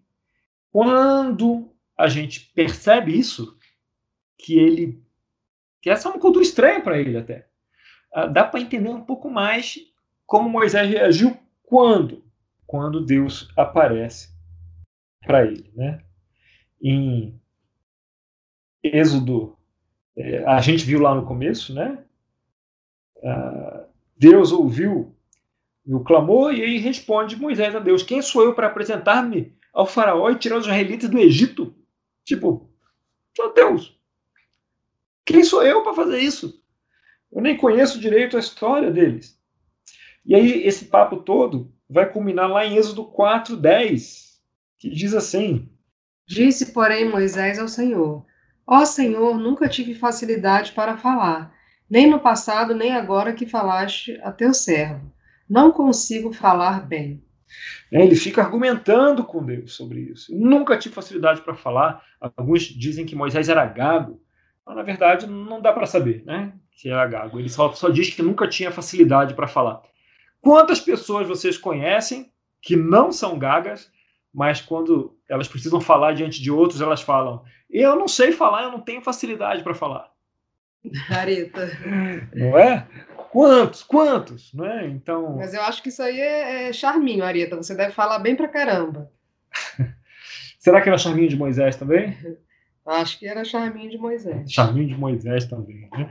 quando 0.73 1.71
a 1.97 2.09
gente 2.09 2.53
percebe 2.55 3.17
isso, 3.17 3.57
que 4.39 4.59
ele 4.59 5.03
que 5.81 5.91
essa 5.91 6.09
é 6.09 6.13
uma 6.13 6.21
cultura 6.21 6.43
estranha 6.43 6.81
para 6.81 6.99
ele 6.99 7.17
até, 7.17 7.47
ah, 8.13 8.27
dá 8.27 8.43
para 8.43 8.61
entender 8.61 8.89
um 8.89 9.05
pouco 9.05 9.31
mais 9.31 9.79
como 10.27 10.49
Moisés 10.49 10.89
reagiu 10.89 11.37
quando 11.63 12.25
quando 12.67 13.05
Deus 13.05 13.53
aparece 13.57 14.35
para 15.21 15.45
ele, 15.45 15.71
né? 15.75 16.03
Em 16.81 17.39
Êxodo, 18.83 19.57
é, 20.17 20.45
a 20.45 20.61
gente 20.61 20.85
viu 20.85 21.01
lá 21.01 21.15
no 21.15 21.27
começo, 21.27 21.75
né? 21.75 22.05
uh, 23.25 23.87
Deus 24.17 24.53
ouviu 24.53 25.14
o 25.87 26.01
clamor 26.01 26.55
e 26.55 26.63
aí 26.63 26.79
responde 26.79 27.37
Moisés 27.37 27.75
a 27.75 27.79
Deus: 27.79 28.03
Quem 28.03 28.23
sou 28.23 28.45
eu 28.45 28.55
para 28.55 28.69
apresentar-me 28.69 29.55
ao 29.73 29.87
Faraó 29.87 30.31
e 30.31 30.39
tirar 30.39 30.57
os 30.57 30.65
israelitas 30.65 31.11
do 31.11 31.19
Egito? 31.19 31.75
Tipo, 32.25 32.71
sou 33.37 33.53
Deus. 33.53 33.99
Quem 35.27 35.43
sou 35.43 35.63
eu 35.63 35.83
para 35.83 35.95
fazer 35.95 36.19
isso? 36.21 36.63
Eu 37.33 37.43
nem 37.43 37.57
conheço 37.57 38.01
direito 38.01 38.37
a 38.37 38.41
história 38.41 38.91
deles. 38.91 39.39
E 40.25 40.35
aí, 40.35 40.63
esse 40.67 40.87
papo 40.87 41.19
todo 41.19 41.73
vai 41.89 42.11
culminar 42.11 42.49
lá 42.49 42.65
em 42.65 42.77
Êxodo 42.77 43.05
4, 43.05 43.57
10, 43.57 44.41
que 44.79 44.89
diz 44.89 45.13
assim: 45.13 45.69
Disse, 46.27 46.73
porém, 46.73 47.09
Moisés 47.09 47.59
ao 47.59 47.69
Senhor: 47.69 48.25
Ó 48.67 48.85
Senhor, 48.87 49.39
nunca 49.39 49.69
tive 49.69 49.95
facilidade 49.95 50.73
para 50.73 50.97
falar, 50.97 51.55
nem 51.91 52.09
no 52.09 52.21
passado, 52.21 52.75
nem 52.75 52.93
agora 52.93 53.35
que 53.35 53.47
falaste 53.47 54.19
a 54.23 54.33
teu 54.33 54.55
servo. 54.55 55.14
Não 55.49 55.71
consigo 55.71 56.33
falar 56.33 56.87
bem. 56.87 57.23
É, 57.93 58.03
ele 58.03 58.17
fica 58.17 58.43
argumentando 58.43 59.25
com 59.25 59.45
Deus 59.45 59.75
sobre 59.75 60.01
isso. 60.01 60.35
Nunca 60.37 60.77
tive 60.77 60.95
facilidade 60.95 61.43
para 61.43 61.55
falar. 61.55 62.03
Alguns 62.37 62.63
dizem 62.63 63.07
que 63.07 63.15
Moisés 63.15 63.49
era 63.49 63.65
gago, 63.67 64.21
mas 64.67 64.77
na 64.77 64.83
verdade 64.83 65.27
não 65.27 65.61
dá 65.61 65.73
para 65.73 65.87
saber, 65.87 66.25
né? 66.25 66.53
Que 66.73 66.89
era 66.89 67.07
gago. 67.07 67.39
Ele 67.39 67.49
só, 67.49 67.73
só 67.73 67.89
diz 67.89 68.11
que 68.11 68.23
nunca 68.23 68.49
tinha 68.49 68.73
facilidade 68.73 69.35
para 69.35 69.47
falar. 69.47 69.83
Quantas 70.41 70.81
pessoas 70.81 71.27
vocês 71.29 71.57
conhecem 71.57 72.31
que 72.61 72.77
não 72.77 73.13
são 73.13 73.39
gagas, 73.39 73.91
mas 74.33 74.61
quando 74.61 75.17
elas 75.29 75.47
precisam 75.47 75.81
falar 75.81 76.13
diante 76.13 76.43
de 76.43 76.51
outros, 76.51 76.81
elas 76.81 77.01
falam: 77.01 77.45
Eu 77.71 77.95
não 77.95 78.09
sei 78.09 78.33
falar, 78.33 78.65
eu 78.65 78.73
não 78.73 78.81
tenho 78.81 79.01
facilidade 79.01 79.63
para 79.63 79.75
falar. 79.75 80.11
Areta. 81.09 81.71
Não 82.35 82.59
é? 82.59 82.87
Quantos? 83.35 83.83
Quantos? 83.83 84.55
Não 84.55 84.65
é? 84.65 84.87
Então. 84.87 85.39
Mas 85.39 85.53
eu 85.53 85.61
acho 85.63 85.83
que 85.83 85.89
isso 85.89 86.01
aí 86.01 86.21
é, 86.21 86.69
é 86.69 86.73
charminho, 86.73 87.25
Areta. 87.25 87.57
Você 87.57 87.75
deve 87.75 87.91
falar 87.91 88.21
bem 88.21 88.37
pra 88.37 88.47
caramba. 88.47 89.11
Será 90.61 90.81
que 90.81 90.89
era 90.89 90.97
charminho 90.97 91.29
de 91.29 91.37
Moisés 91.37 91.75
também? 91.75 92.17
Acho 92.87 93.19
que 93.19 93.27
era 93.27 93.43
charminho 93.47 93.91
de 93.91 93.97
Moisés. 93.97 94.53
Charminho 94.53 94.87
de 94.87 94.95
Moisés 94.95 95.47
também. 95.47 95.89
Né? 95.91 96.11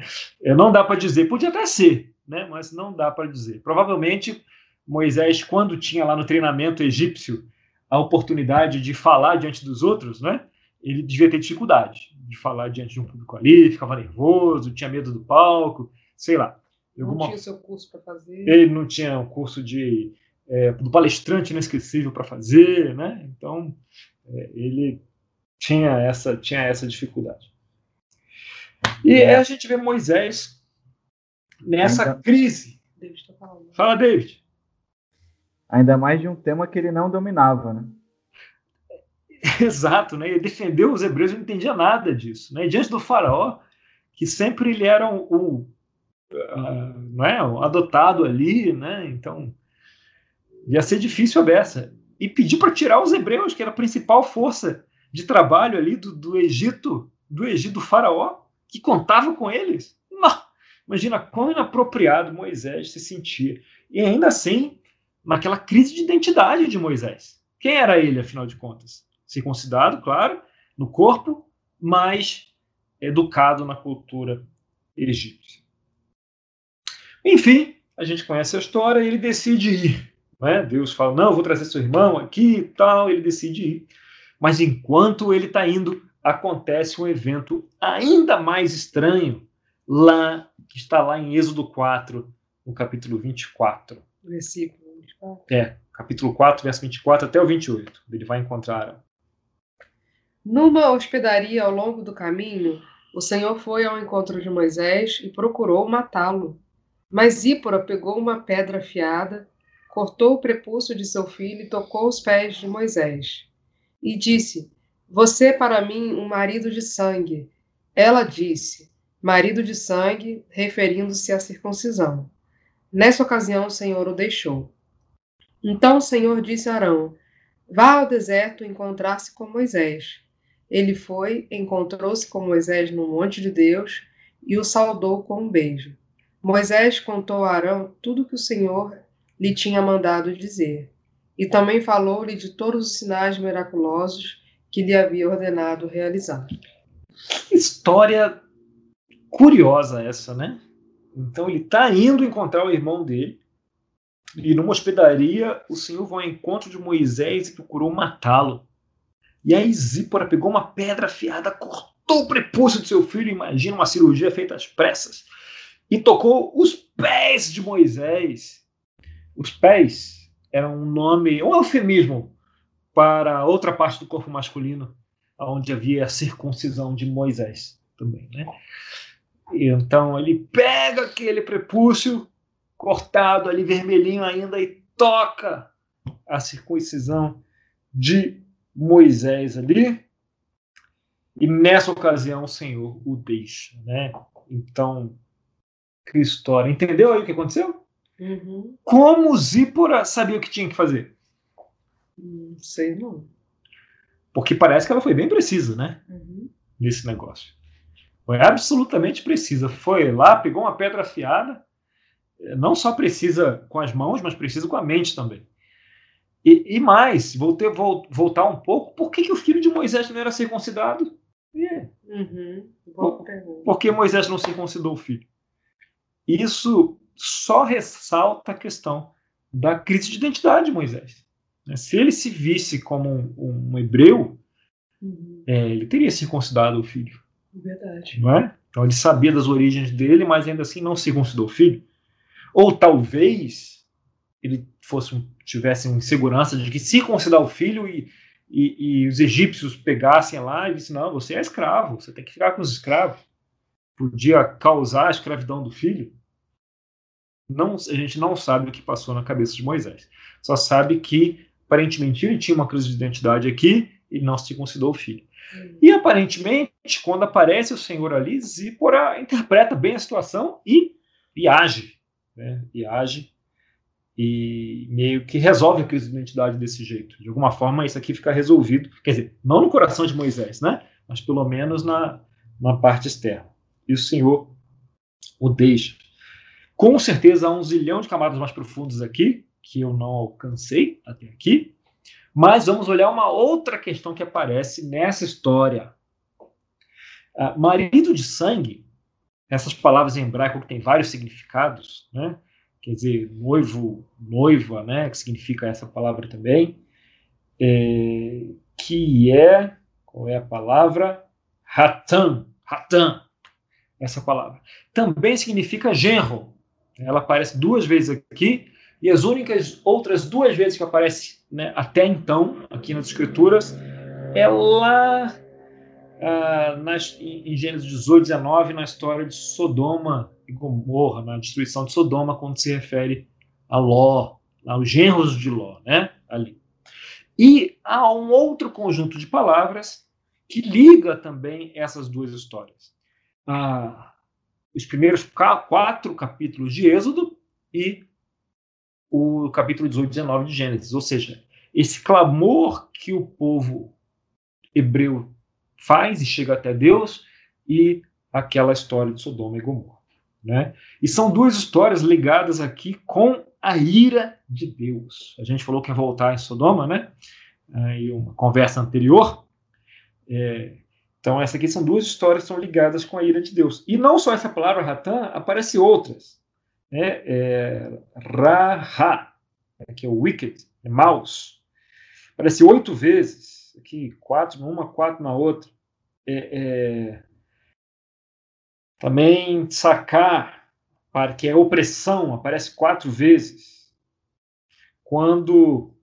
Não 0.56 0.72
dá 0.72 0.84
para 0.84 0.96
dizer, 0.96 1.26
podia 1.26 1.50
até 1.50 1.68
ser, 1.68 2.12
né? 2.28 2.48
mas 2.50 2.74
não 2.74 2.92
dá 2.92 3.12
para 3.12 3.30
dizer. 3.30 3.62
Provavelmente, 3.62 4.44
Moisés, 4.86 5.44
quando 5.44 5.78
tinha 5.78 6.04
lá 6.04 6.16
no 6.16 6.26
treinamento 6.26 6.82
egípcio 6.82 7.48
a 7.88 8.00
oportunidade 8.00 8.82
de 8.82 8.92
falar 8.92 9.36
diante 9.36 9.64
dos 9.64 9.84
outros, 9.84 10.20
né? 10.20 10.42
ele 10.82 11.04
devia 11.04 11.30
ter 11.30 11.38
dificuldade 11.38 12.10
de 12.28 12.36
falar 12.40 12.70
diante 12.70 12.96
de 12.96 13.00
um 13.00 13.06
público 13.06 13.38
ali, 13.38 13.72
ficava 13.72 13.96
nervoso, 13.96 14.74
tinha 14.74 14.90
medo 14.90 15.14
do 15.14 15.20
palco, 15.20 15.92
sei 16.18 16.38
lá. 16.38 16.60
Alguma... 17.00 17.20
Não 17.20 17.28
tinha 17.28 17.38
seu 17.38 17.58
curso 17.58 17.92
para 17.92 18.02
fazer. 18.02 18.48
Ele 18.48 18.72
não 18.72 18.88
tinha 18.88 19.20
um 19.20 19.28
curso 19.28 19.64
de, 19.64 20.14
é, 20.48 20.72
do 20.72 20.92
palestrante 20.92 21.54
inesquecível 21.54 22.12
para 22.12 22.24
fazer, 22.24 22.96
né? 22.96 23.28
Então, 23.36 23.76
é, 24.28 24.50
ele 24.54 25.02
tinha 25.58 25.92
essa, 26.00 26.38
tinha 26.38 26.62
essa 26.62 26.86
dificuldade. 26.88 27.52
E 29.04 29.14
é. 29.14 29.36
a 29.36 29.44
gente 29.44 29.68
vê 29.68 29.78
Moisés 29.78 30.62
nessa 31.62 32.04
Ainda... 32.04 32.22
crise. 32.22 32.80
David 32.98 33.28
tá 33.28 33.34
falando. 33.34 33.74
Fala, 33.74 33.96
David. 33.96 34.44
Ainda 35.70 35.98
mais 35.98 36.22
de 36.22 36.28
um 36.28 36.36
tema 36.36 36.68
que 36.68 36.78
ele 36.78 36.92
não 36.92 37.10
dominava, 37.10 37.74
né? 37.74 37.88
Exato, 39.60 40.18
né? 40.18 40.30
Ele 40.30 40.40
defendeu 40.40 40.94
os 40.94 41.02
hebreus, 41.02 41.32
e 41.32 41.36
não 41.36 41.42
entendia 41.42 41.74
nada 41.74 42.16
disso, 42.16 42.54
né? 42.54 42.68
diante 42.68 42.90
do 42.90 43.00
faraó, 43.00 43.60
que 44.14 44.28
sempre 44.28 44.70
ele 44.70 44.86
era 44.86 45.12
o, 45.14 45.68
não 47.12 47.26
é, 47.26 47.38
adotado 47.64 48.26
ali, 48.26 48.74
né? 48.74 49.06
Então 49.08 49.54
ia 50.68 50.82
ser 50.82 51.00
difícil 51.00 51.42
a 51.42 51.46
beça. 51.46 51.94
E 52.20 52.30
pedir 52.30 52.58
para 52.58 52.72
tirar 52.72 53.02
os 53.02 53.12
hebreus, 53.12 53.54
que 53.54 53.62
era 53.62 53.72
a 53.72 53.76
principal 53.76 54.24
força 54.24 54.86
de 55.12 55.24
trabalho 55.24 55.78
ali 55.78 55.96
do, 55.96 56.16
do 56.16 56.38
Egito, 56.38 57.12
do 57.30 57.46
Egito 57.46 57.76
do 57.76 57.82
faraó, 57.82 58.42
que 58.68 58.80
contava 58.80 59.36
com 59.36 59.52
eles. 59.52 59.98
Imagina 60.88 61.20
quão 61.20 61.52
inapropriado 61.52 62.34
Moisés 62.34 62.92
se 62.92 63.00
sentia. 63.00 63.62
E 63.90 64.02
ainda 64.02 64.28
assim, 64.28 64.80
naquela 65.24 65.58
crise 65.58 65.96
de 65.96 66.02
identidade 66.02 66.68
de 66.68 66.78
Moisés. 66.78 67.42
Quem 67.60 67.76
era 67.76 67.98
ele, 67.98 68.20
afinal 68.20 68.46
de 68.46 68.58
contas? 68.58 69.06
Circuncidado, 69.26 70.02
claro, 70.02 70.42
no 70.78 70.90
corpo, 70.90 71.50
mas 71.80 72.54
educado 73.00 73.66
na 73.66 73.76
cultura 73.76 74.46
egípcia. 74.96 75.63
Enfim, 77.26 77.76
a 77.98 78.04
gente 78.04 78.26
conhece 78.26 78.56
a 78.56 78.60
história 78.60 79.02
e 79.02 79.08
ele 79.08 79.18
decide 79.18 79.70
ir. 79.70 80.14
Né? 80.42 80.64
Deus 80.64 80.94
fala: 80.94 81.16
Não, 81.16 81.34
vou 81.34 81.44
trazer 81.44 81.66
seu 81.66 81.82
irmão 81.82 82.18
aqui 82.18 82.58
e 82.58 82.64
tal. 82.64 83.10
Ele 83.10 83.22
decide 83.22 83.64
ir. 83.64 83.88
Mas 84.40 84.60
enquanto 84.60 85.34
ele 85.34 85.46
está 85.46 85.68
indo, 85.68 86.04
acontece 86.24 87.02
um 87.02 87.08
evento 87.08 87.68
ainda 87.80 88.40
mais 88.40 88.74
estranho 88.74 89.48
lá, 89.88 90.50
que 90.68 90.78
está 90.78 91.02
lá 91.02 91.20
em 91.20 91.36
Êxodo 91.36 91.68
4, 91.70 92.34
no 92.66 92.74
capítulo 92.74 93.18
24. 93.18 94.02
Versículo 94.24 94.96
24. 95.00 95.46
É, 95.52 95.78
capítulo 95.94 96.34
4, 96.34 96.64
verso 96.64 96.82
24 96.82 97.28
até 97.28 97.42
o 97.42 97.48
28. 97.48 98.02
Ele 98.12 98.26
vai 98.26 98.40
encontrar. 98.40 99.04
Numa 100.46 100.92
hospedaria 100.92 101.64
ao 101.64 101.72
longo 101.72 102.02
do 102.02 102.14
caminho, 102.14 102.82
o 103.16 103.22
Senhor 103.22 103.58
foi 103.60 103.86
ao 103.86 104.00
encontro 104.00 104.42
de 104.42 104.50
Moisés 104.50 105.22
e 105.24 105.30
procurou 105.30 105.88
matá-lo. 105.88 106.60
Mas 107.14 107.36
Zípora 107.36 107.80
pegou 107.80 108.18
uma 108.18 108.40
pedra 108.40 108.80
afiada, 108.80 109.48
cortou 109.88 110.34
o 110.34 110.40
prepúcio 110.40 110.96
de 110.96 111.06
seu 111.06 111.28
filho 111.28 111.62
e 111.62 111.70
tocou 111.70 112.08
os 112.08 112.20
pés 112.20 112.56
de 112.56 112.68
Moisés 112.68 113.48
e 114.02 114.18
disse: 114.18 114.72
Você 115.08 115.54
para 115.54 115.86
mim 115.86 116.16
um 116.16 116.28
marido 116.28 116.72
de 116.72 116.82
sangue. 116.82 117.52
Ela 117.96 118.24
disse: 118.24 118.92
Marido 119.22 119.62
de 119.62 119.76
sangue, 119.76 120.44
referindo-se 120.50 121.32
à 121.32 121.40
circuncisão. 121.40 122.32
Nessa 122.92 123.22
ocasião, 123.22 123.68
o 123.68 123.70
Senhor 123.70 124.08
o 124.08 124.16
deixou. 124.16 124.74
Então 125.64 125.98
o 125.98 126.02
Senhor 126.02 126.42
disse 126.42 126.68
a 126.68 126.74
Arão: 126.74 127.16
Vá 127.70 128.00
ao 128.00 128.08
deserto 128.08 128.66
encontrar-se 128.66 129.36
com 129.36 129.48
Moisés. 129.48 130.20
Ele 130.68 130.96
foi, 130.96 131.48
encontrou-se 131.52 132.26
com 132.26 132.44
Moisés 132.44 132.90
no 132.90 133.08
monte 133.08 133.40
de 133.40 133.52
Deus 133.52 134.02
e 134.42 134.58
o 134.58 134.64
saudou 134.64 135.22
com 135.22 135.44
um 135.44 135.48
beijo. 135.48 135.96
Moisés 136.44 137.00
contou 137.00 137.46
a 137.46 137.52
Arão 137.52 137.96
tudo 138.02 138.26
que 138.26 138.36
o 138.36 138.38
Senhor 138.38 138.98
lhe 139.40 139.56
tinha 139.56 139.82
mandado 139.82 140.36
dizer. 140.36 140.92
E 141.38 141.48
também 141.48 141.80
falou-lhe 141.80 142.36
de 142.36 142.50
todos 142.50 142.88
os 142.88 143.00
sinais 143.00 143.38
miraculosos 143.38 144.44
que 144.70 144.84
lhe 144.84 144.94
havia 144.94 145.30
ordenado 145.30 145.88
realizar. 145.88 146.46
História 147.50 148.42
curiosa 149.30 150.04
essa, 150.04 150.34
né? 150.34 150.60
Então 151.16 151.50
ele 151.50 151.60
está 151.60 151.90
indo 151.90 152.26
encontrar 152.26 152.66
o 152.66 152.72
irmão 152.72 153.06
dele, 153.06 153.40
e 154.36 154.54
numa 154.54 154.72
hospedaria 154.72 155.62
o 155.70 155.76
Senhor 155.76 156.06
vai 156.06 156.26
ao 156.26 156.32
encontro 156.32 156.70
de 156.70 156.78
Moisés 156.78 157.50
e 157.50 157.54
procurou 157.54 157.92
matá-lo. 157.92 158.68
E 159.46 159.54
aí 159.56 159.72
Zípora 159.74 160.28
pegou 160.28 160.50
uma 160.50 160.68
pedra 160.68 161.06
afiada, 161.06 161.52
cortou 161.52 162.24
o 162.24 162.28
prepúcio 162.28 162.82
de 162.82 162.88
seu 162.88 163.08
filho, 163.08 163.30
imagina 163.30 163.76
uma 163.76 163.86
cirurgia 163.86 164.32
feita 164.32 164.56
às 164.56 164.68
pressas, 164.68 165.26
e 165.94 166.00
tocou 166.00 166.52
os 166.60 166.74
pés 166.74 167.54
de 167.54 167.62
Moisés. 167.62 168.66
Os 169.36 169.52
pés 169.52 170.28
era 170.52 170.68
um 170.68 170.86
nome, 170.86 171.44
um 171.44 171.54
eufemismo 171.54 172.36
para 172.96 173.46
outra 173.46 173.72
parte 173.72 174.00
do 174.00 174.08
corpo 174.08 174.28
masculino, 174.28 174.98
onde 175.40 175.72
havia 175.72 176.06
a 176.06 176.10
circuncisão 176.10 176.96
de 176.96 177.06
Moisés 177.06 177.80
também, 177.96 178.28
né? 178.34 178.48
Então 179.54 180.18
ele 180.18 180.48
pega 180.52 181.04
aquele 181.04 181.44
prepúcio 181.44 182.28
cortado 182.76 183.48
ali 183.48 183.64
vermelhinho 183.64 184.24
ainda 184.24 184.60
e 184.60 184.82
toca 184.98 185.70
a 186.28 186.40
circuncisão 186.40 187.44
de 187.94 188.42
Moisés 188.76 189.60
ali. 189.60 190.04
E 191.40 191.46
nessa 191.46 191.92
ocasião 191.92 192.46
o 192.46 192.48
Senhor 192.48 193.00
o 193.06 193.16
deixa, 193.16 193.78
né? 193.86 194.12
Então, 194.50 195.16
que 196.06 196.20
história. 196.20 196.70
Entendeu 196.70 197.14
aí 197.14 197.22
o 197.22 197.26
que 197.26 197.32
aconteceu? 197.32 197.84
Uhum. 198.20 198.76
Como 198.84 199.36
Zípora 199.38 200.06
sabia 200.06 200.38
o 200.38 200.42
que 200.42 200.50
tinha 200.50 200.70
que 200.70 200.76
fazer? 200.76 201.16
Não 202.18 202.58
sei 202.58 202.96
não. 202.96 203.28
Porque 204.34 204.56
parece 204.56 204.88
que 204.88 204.92
ela 204.92 205.02
foi 205.02 205.14
bem 205.14 205.30
precisa, 205.30 205.76
né? 205.76 206.02
Uhum. 206.10 206.50
Nesse 206.80 207.06
negócio. 207.06 207.54
Foi 208.26 208.40
absolutamente 208.40 209.22
precisa. 209.22 209.68
Foi 209.70 210.12
lá, 210.12 210.36
pegou 210.36 210.64
uma 210.64 210.78
pedra 210.78 211.02
afiada, 211.02 211.64
não 212.58 212.76
só 212.76 212.94
precisa 212.94 213.66
com 213.70 213.80
as 213.80 213.94
mãos, 213.94 214.22
mas 214.22 214.36
precisa 214.36 214.68
com 214.68 214.76
a 214.76 214.84
mente 214.84 215.16
também. 215.16 215.46
E, 216.44 216.76
e 216.76 216.80
mais, 216.80 217.36
vou 217.36 217.56
ter, 217.56 217.70
vou, 217.70 218.06
voltar 218.10 218.46
um 218.46 218.58
pouco, 218.58 218.94
por 218.96 219.12
que, 219.12 219.24
que 219.24 219.32
o 219.32 219.36
filho 219.36 219.62
de 219.62 219.70
Moisés 219.70 220.10
não 220.10 220.20
era 220.20 220.32
circuncidado? 220.32 221.18
Yeah. 221.56 221.90
Uhum. 222.06 222.70
Por, 222.94 223.26
por 223.64 223.78
que 223.78 223.92
Moisés 223.92 224.28
não 224.28 224.38
circuncidou 224.38 224.94
o 224.94 224.98
filho? 224.98 225.26
Isso 226.28 227.00
só 227.16 227.64
ressalta 227.64 228.52
a 228.52 228.56
questão 228.56 229.12
da 229.52 229.78
crise 229.78 230.10
de 230.10 230.18
identidade 230.18 230.68
de 230.68 230.72
Moisés. 230.72 231.24
Né? 231.66 231.76
Se 231.76 231.98
ele 231.98 232.12
se 232.12 232.30
visse 232.30 232.82
como 232.82 233.10
um, 233.10 233.72
um 233.72 233.80
hebreu, 233.80 234.40
uhum. 235.02 235.44
é, 235.46 235.70
ele 235.70 235.86
teria 235.86 236.10
circuncidado 236.10 236.80
o 236.80 236.84
filho. 236.84 237.20
Verdade. 237.54 238.20
Não 238.20 238.36
é? 238.36 238.56
Então 238.70 238.84
ele 238.84 238.94
sabia 238.94 239.32
das 239.32 239.48
origens 239.48 239.92
dele, 239.92 240.26
mas 240.26 240.48
ainda 240.48 240.64
assim 240.64 240.82
não 240.82 240.96
circuncidou 240.96 241.46
o 241.46 241.50
filho. 241.50 241.84
Ou 242.54 242.72
talvez 242.72 243.86
ele 244.42 244.68
fosse 244.82 245.26
tivesse 245.46 245.88
insegurança 245.88 246.58
de 246.58 246.70
que 246.70 246.80
circuncidar 246.80 247.42
o 247.42 247.48
filho 247.48 247.88
e, 247.88 248.10
e, 248.50 249.04
e 249.04 249.08
os 249.08 249.20
egípcios 249.20 249.76
pegassem 249.76 250.40
lá 250.40 250.70
e 250.70 250.76
dissem: 250.76 250.96
não, 250.96 251.14
você 251.14 251.36
é 251.36 251.42
escravo, 251.42 252.00
você 252.00 252.12
tem 252.12 252.24
que 252.24 252.34
ficar 252.34 252.52
com 252.52 252.62
os 252.62 252.72
escravos. 252.72 253.20
Podia 253.96 254.44
causar 254.44 255.08
a 255.08 255.12
escravidão 255.12 255.64
do 255.64 255.72
filho. 255.72 256.14
Não, 257.50 257.76
a 257.76 257.94
gente 257.94 258.20
não 258.20 258.36
sabe 258.36 258.70
o 258.70 258.72
que 258.72 258.82
passou 258.82 259.14
na 259.14 259.24
cabeça 259.24 259.56
de 259.56 259.64
Moisés. 259.64 260.10
Só 260.42 260.56
sabe 260.56 261.00
que, 261.00 261.46
aparentemente, 261.66 262.26
ele 262.26 262.38
tinha 262.38 262.56
uma 262.56 262.68
crise 262.68 262.88
de 262.90 262.96
identidade 262.96 263.48
aqui 263.48 263.92
e 264.10 264.20
não 264.22 264.38
se 264.38 264.48
circuncidou 264.48 264.92
o 264.92 264.96
filho. 264.96 265.24
E 265.82 265.92
aparentemente, 265.92 267.02
quando 267.04 267.24
aparece 267.24 267.74
o 267.74 267.78
Senhor 267.78 268.14
ali, 268.14 268.40
Zípora 268.40 269.20
interpreta 269.20 269.76
bem 269.76 269.96
a 269.96 270.00
situação 270.00 270.62
e, 270.66 270.94
e 271.36 271.48
age. 271.48 272.00
Né? 272.36 272.64
E 272.74 272.86
age 272.86 273.32
e 274.18 274.88
meio 274.92 275.26
que 275.26 275.38
resolve 275.38 275.82
a 275.82 275.86
crise 275.86 276.10
de 276.10 276.16
identidade 276.16 276.58
desse 276.58 276.84
jeito. 276.84 277.22
De 277.22 277.28
alguma 277.28 277.52
forma, 277.52 277.86
isso 277.86 277.98
aqui 277.98 278.14
fica 278.14 278.32
resolvido. 278.32 278.90
Quer 279.04 279.12
dizer, 279.12 279.38
não 279.44 279.62
no 279.62 279.70
coração 279.70 280.06
de 280.06 280.16
Moisés, 280.16 280.62
né? 280.62 280.86
mas 281.08 281.22
pelo 281.22 281.44
menos 281.48 281.84
na, 281.84 282.22
na 282.60 282.78
parte 282.78 283.08
externa. 283.08 283.53
E 283.88 283.94
o 283.94 283.98
Senhor 283.98 284.54
o 285.40 285.50
deixa. 285.50 285.96
Com 286.76 286.98
certeza 286.98 287.48
há 287.48 287.52
um 287.52 287.64
zilhão 287.64 288.02
de 288.02 288.08
camadas 288.08 288.38
mais 288.38 288.52
profundas 288.52 289.02
aqui, 289.02 289.46
que 289.62 289.82
eu 289.82 289.94
não 289.94 290.08
alcancei 290.08 291.02
até 291.06 291.28
aqui, 291.28 291.76
mas 292.34 292.66
vamos 292.66 292.90
olhar 292.90 293.10
uma 293.10 293.30
outra 293.30 293.78
questão 293.78 294.14
que 294.14 294.24
aparece 294.24 294.88
nessa 294.90 295.24
história. 295.24 295.94
Uh, 297.36 297.60
marido 297.60 298.14
de 298.14 298.24
sangue, 298.24 298.86
essas 299.50 299.74
palavras 299.74 300.18
em 300.18 300.24
hebraico 300.24 300.62
que 300.62 300.68
tem 300.68 300.80
vários 300.80 301.10
significados, 301.10 302.10
né? 302.14 302.38
quer 302.82 302.96
dizer, 302.96 303.32
noivo, 303.32 304.06
noiva, 304.20 304.84
né? 304.84 305.10
que 305.10 305.18
significa 305.18 305.68
essa 305.68 305.86
palavra 305.86 306.28
também, 306.28 306.84
é, 307.60 308.48
que 308.78 309.32
é, 309.32 309.78
qual 310.06 310.28
é 310.28 310.36
a 310.36 310.42
palavra? 310.42 311.24
Ratan, 311.64 312.48
Ratan, 312.64 313.22
essa 314.04 314.22
palavra. 314.22 314.60
Também 314.94 315.38
significa 315.38 315.94
genro, 315.94 316.54
ela 317.00 317.20
aparece 317.20 317.58
duas 317.58 317.86
vezes 317.86 318.22
aqui, 318.32 318.68
e 319.02 319.10
as 319.10 319.24
únicas 319.24 319.82
outras 319.84 320.30
duas 320.30 320.56
vezes 320.56 320.78
que 320.78 320.84
aparece 320.84 321.40
né, 321.52 321.74
até 321.76 322.06
então, 322.06 322.58
aqui 322.70 322.94
nas 322.94 323.08
Escrituras, 323.08 323.78
é 324.36 324.48
lá 324.48 325.36
ah, 326.22 326.76
nas, 326.78 327.18
em 327.20 327.56
Gênesis 327.56 327.90
18, 327.90 328.24
19, 328.24 328.74
na 328.74 328.84
história 328.84 329.26
de 329.26 329.36
Sodoma 329.36 330.32
e 330.48 330.52
Gomorra, 330.52 331.22
na 331.22 331.38
destruição 331.38 331.86
de 331.86 331.94
Sodoma, 331.94 332.38
quando 332.38 332.60
se 332.60 332.74
refere 332.74 333.28
a 333.70 333.78
Ló, 333.78 334.38
aos 334.66 334.90
genros 334.90 335.38
de 335.38 335.50
Ló, 335.50 335.80
né, 335.86 336.10
ali. 336.30 336.58
E 337.38 337.78
há 337.84 338.14
um 338.14 338.30
outro 338.30 338.70
conjunto 338.70 339.18
de 339.18 339.28
palavras 339.28 340.08
que 340.48 340.62
liga 340.62 341.16
também 341.16 341.72
essas 341.76 342.08
duas 342.08 342.32
histórias. 342.32 342.93
Ah, 343.46 344.14
os 344.74 344.86
primeiros 344.86 345.24
quatro 345.24 346.16
capítulos 346.16 346.74
de 346.74 346.88
Êxodo 346.88 347.38
e 347.74 348.06
o 349.10 349.50
capítulo 349.52 349.88
18 349.88 350.08
e 350.08 350.10
19 350.10 350.46
de 350.46 350.54
Gênesis. 350.54 350.94
Ou 350.94 351.02
seja, 351.02 351.44
esse 351.74 352.02
clamor 352.02 352.90
que 352.92 353.14
o 353.14 353.26
povo 353.26 353.94
hebreu 354.74 355.32
faz 355.78 356.22
e 356.22 356.26
chega 356.26 356.54
até 356.54 356.74
Deus 356.74 357.26
e 357.68 358.02
aquela 358.32 358.74
história 358.74 359.14
de 359.14 359.22
Sodoma 359.22 359.58
e 359.58 359.62
Gomorra. 359.62 360.00
Né? 360.44 360.74
E 361.02 361.08
são 361.08 361.32
duas 361.32 361.56
histórias 361.56 362.02
ligadas 362.02 362.60
aqui 362.60 362.96
com 363.06 363.44
a 363.62 363.78
ira 363.78 364.38
de 364.50 364.68
Deus. 364.68 365.36
A 365.40 365.44
gente 365.44 365.64
falou 365.64 365.82
que 365.82 365.90
ia 365.90 365.96
voltar 365.96 366.34
em 366.34 366.38
Sodoma, 366.38 366.86
né? 366.86 367.12
Em 367.74 368.12
uma 368.12 368.34
conversa 368.34 368.82
anterior. 368.82 369.46
É, 370.28 370.74
então, 371.24 371.42
essas 371.42 371.56
aqui 371.56 371.70
são 371.70 371.86
duas 371.86 372.04
histórias 372.04 372.44
que 372.44 372.50
são 372.50 372.60
ligadas 372.60 373.06
com 373.06 373.18
a 373.18 373.24
ira 373.24 373.42
de 373.42 373.56
Deus. 373.56 373.82
E 373.88 373.96
não 373.98 374.20
só 374.20 374.34
essa 374.34 374.50
palavra 374.50 374.84
Ratan, 374.84 375.24
aparece 375.28 375.78
outras. 375.78 376.38
Né? 376.92 377.22
É, 377.26 377.98
Ra-ha, 378.14 379.34
que 379.96 380.06
é 380.06 380.10
o 380.10 380.20
wicked, 380.20 380.68
é 380.84 380.90
maus. 380.90 381.64
Aparece 382.34 382.62
oito 382.62 382.94
vezes, 382.94 383.74
aqui 383.80 384.12
quatro 384.20 384.60
numa, 384.60 384.92
quatro 384.92 385.24
na 385.24 385.34
outra. 385.34 385.72
É, 386.28 386.60
é, 386.60 387.24
também 389.00 389.72
sacar, 389.72 390.68
que 391.38 391.48
é 391.48 391.56
opressão, 391.56 392.34
aparece 392.34 392.76
quatro 392.76 393.10
vezes. 393.10 393.90
Quando 395.06 395.96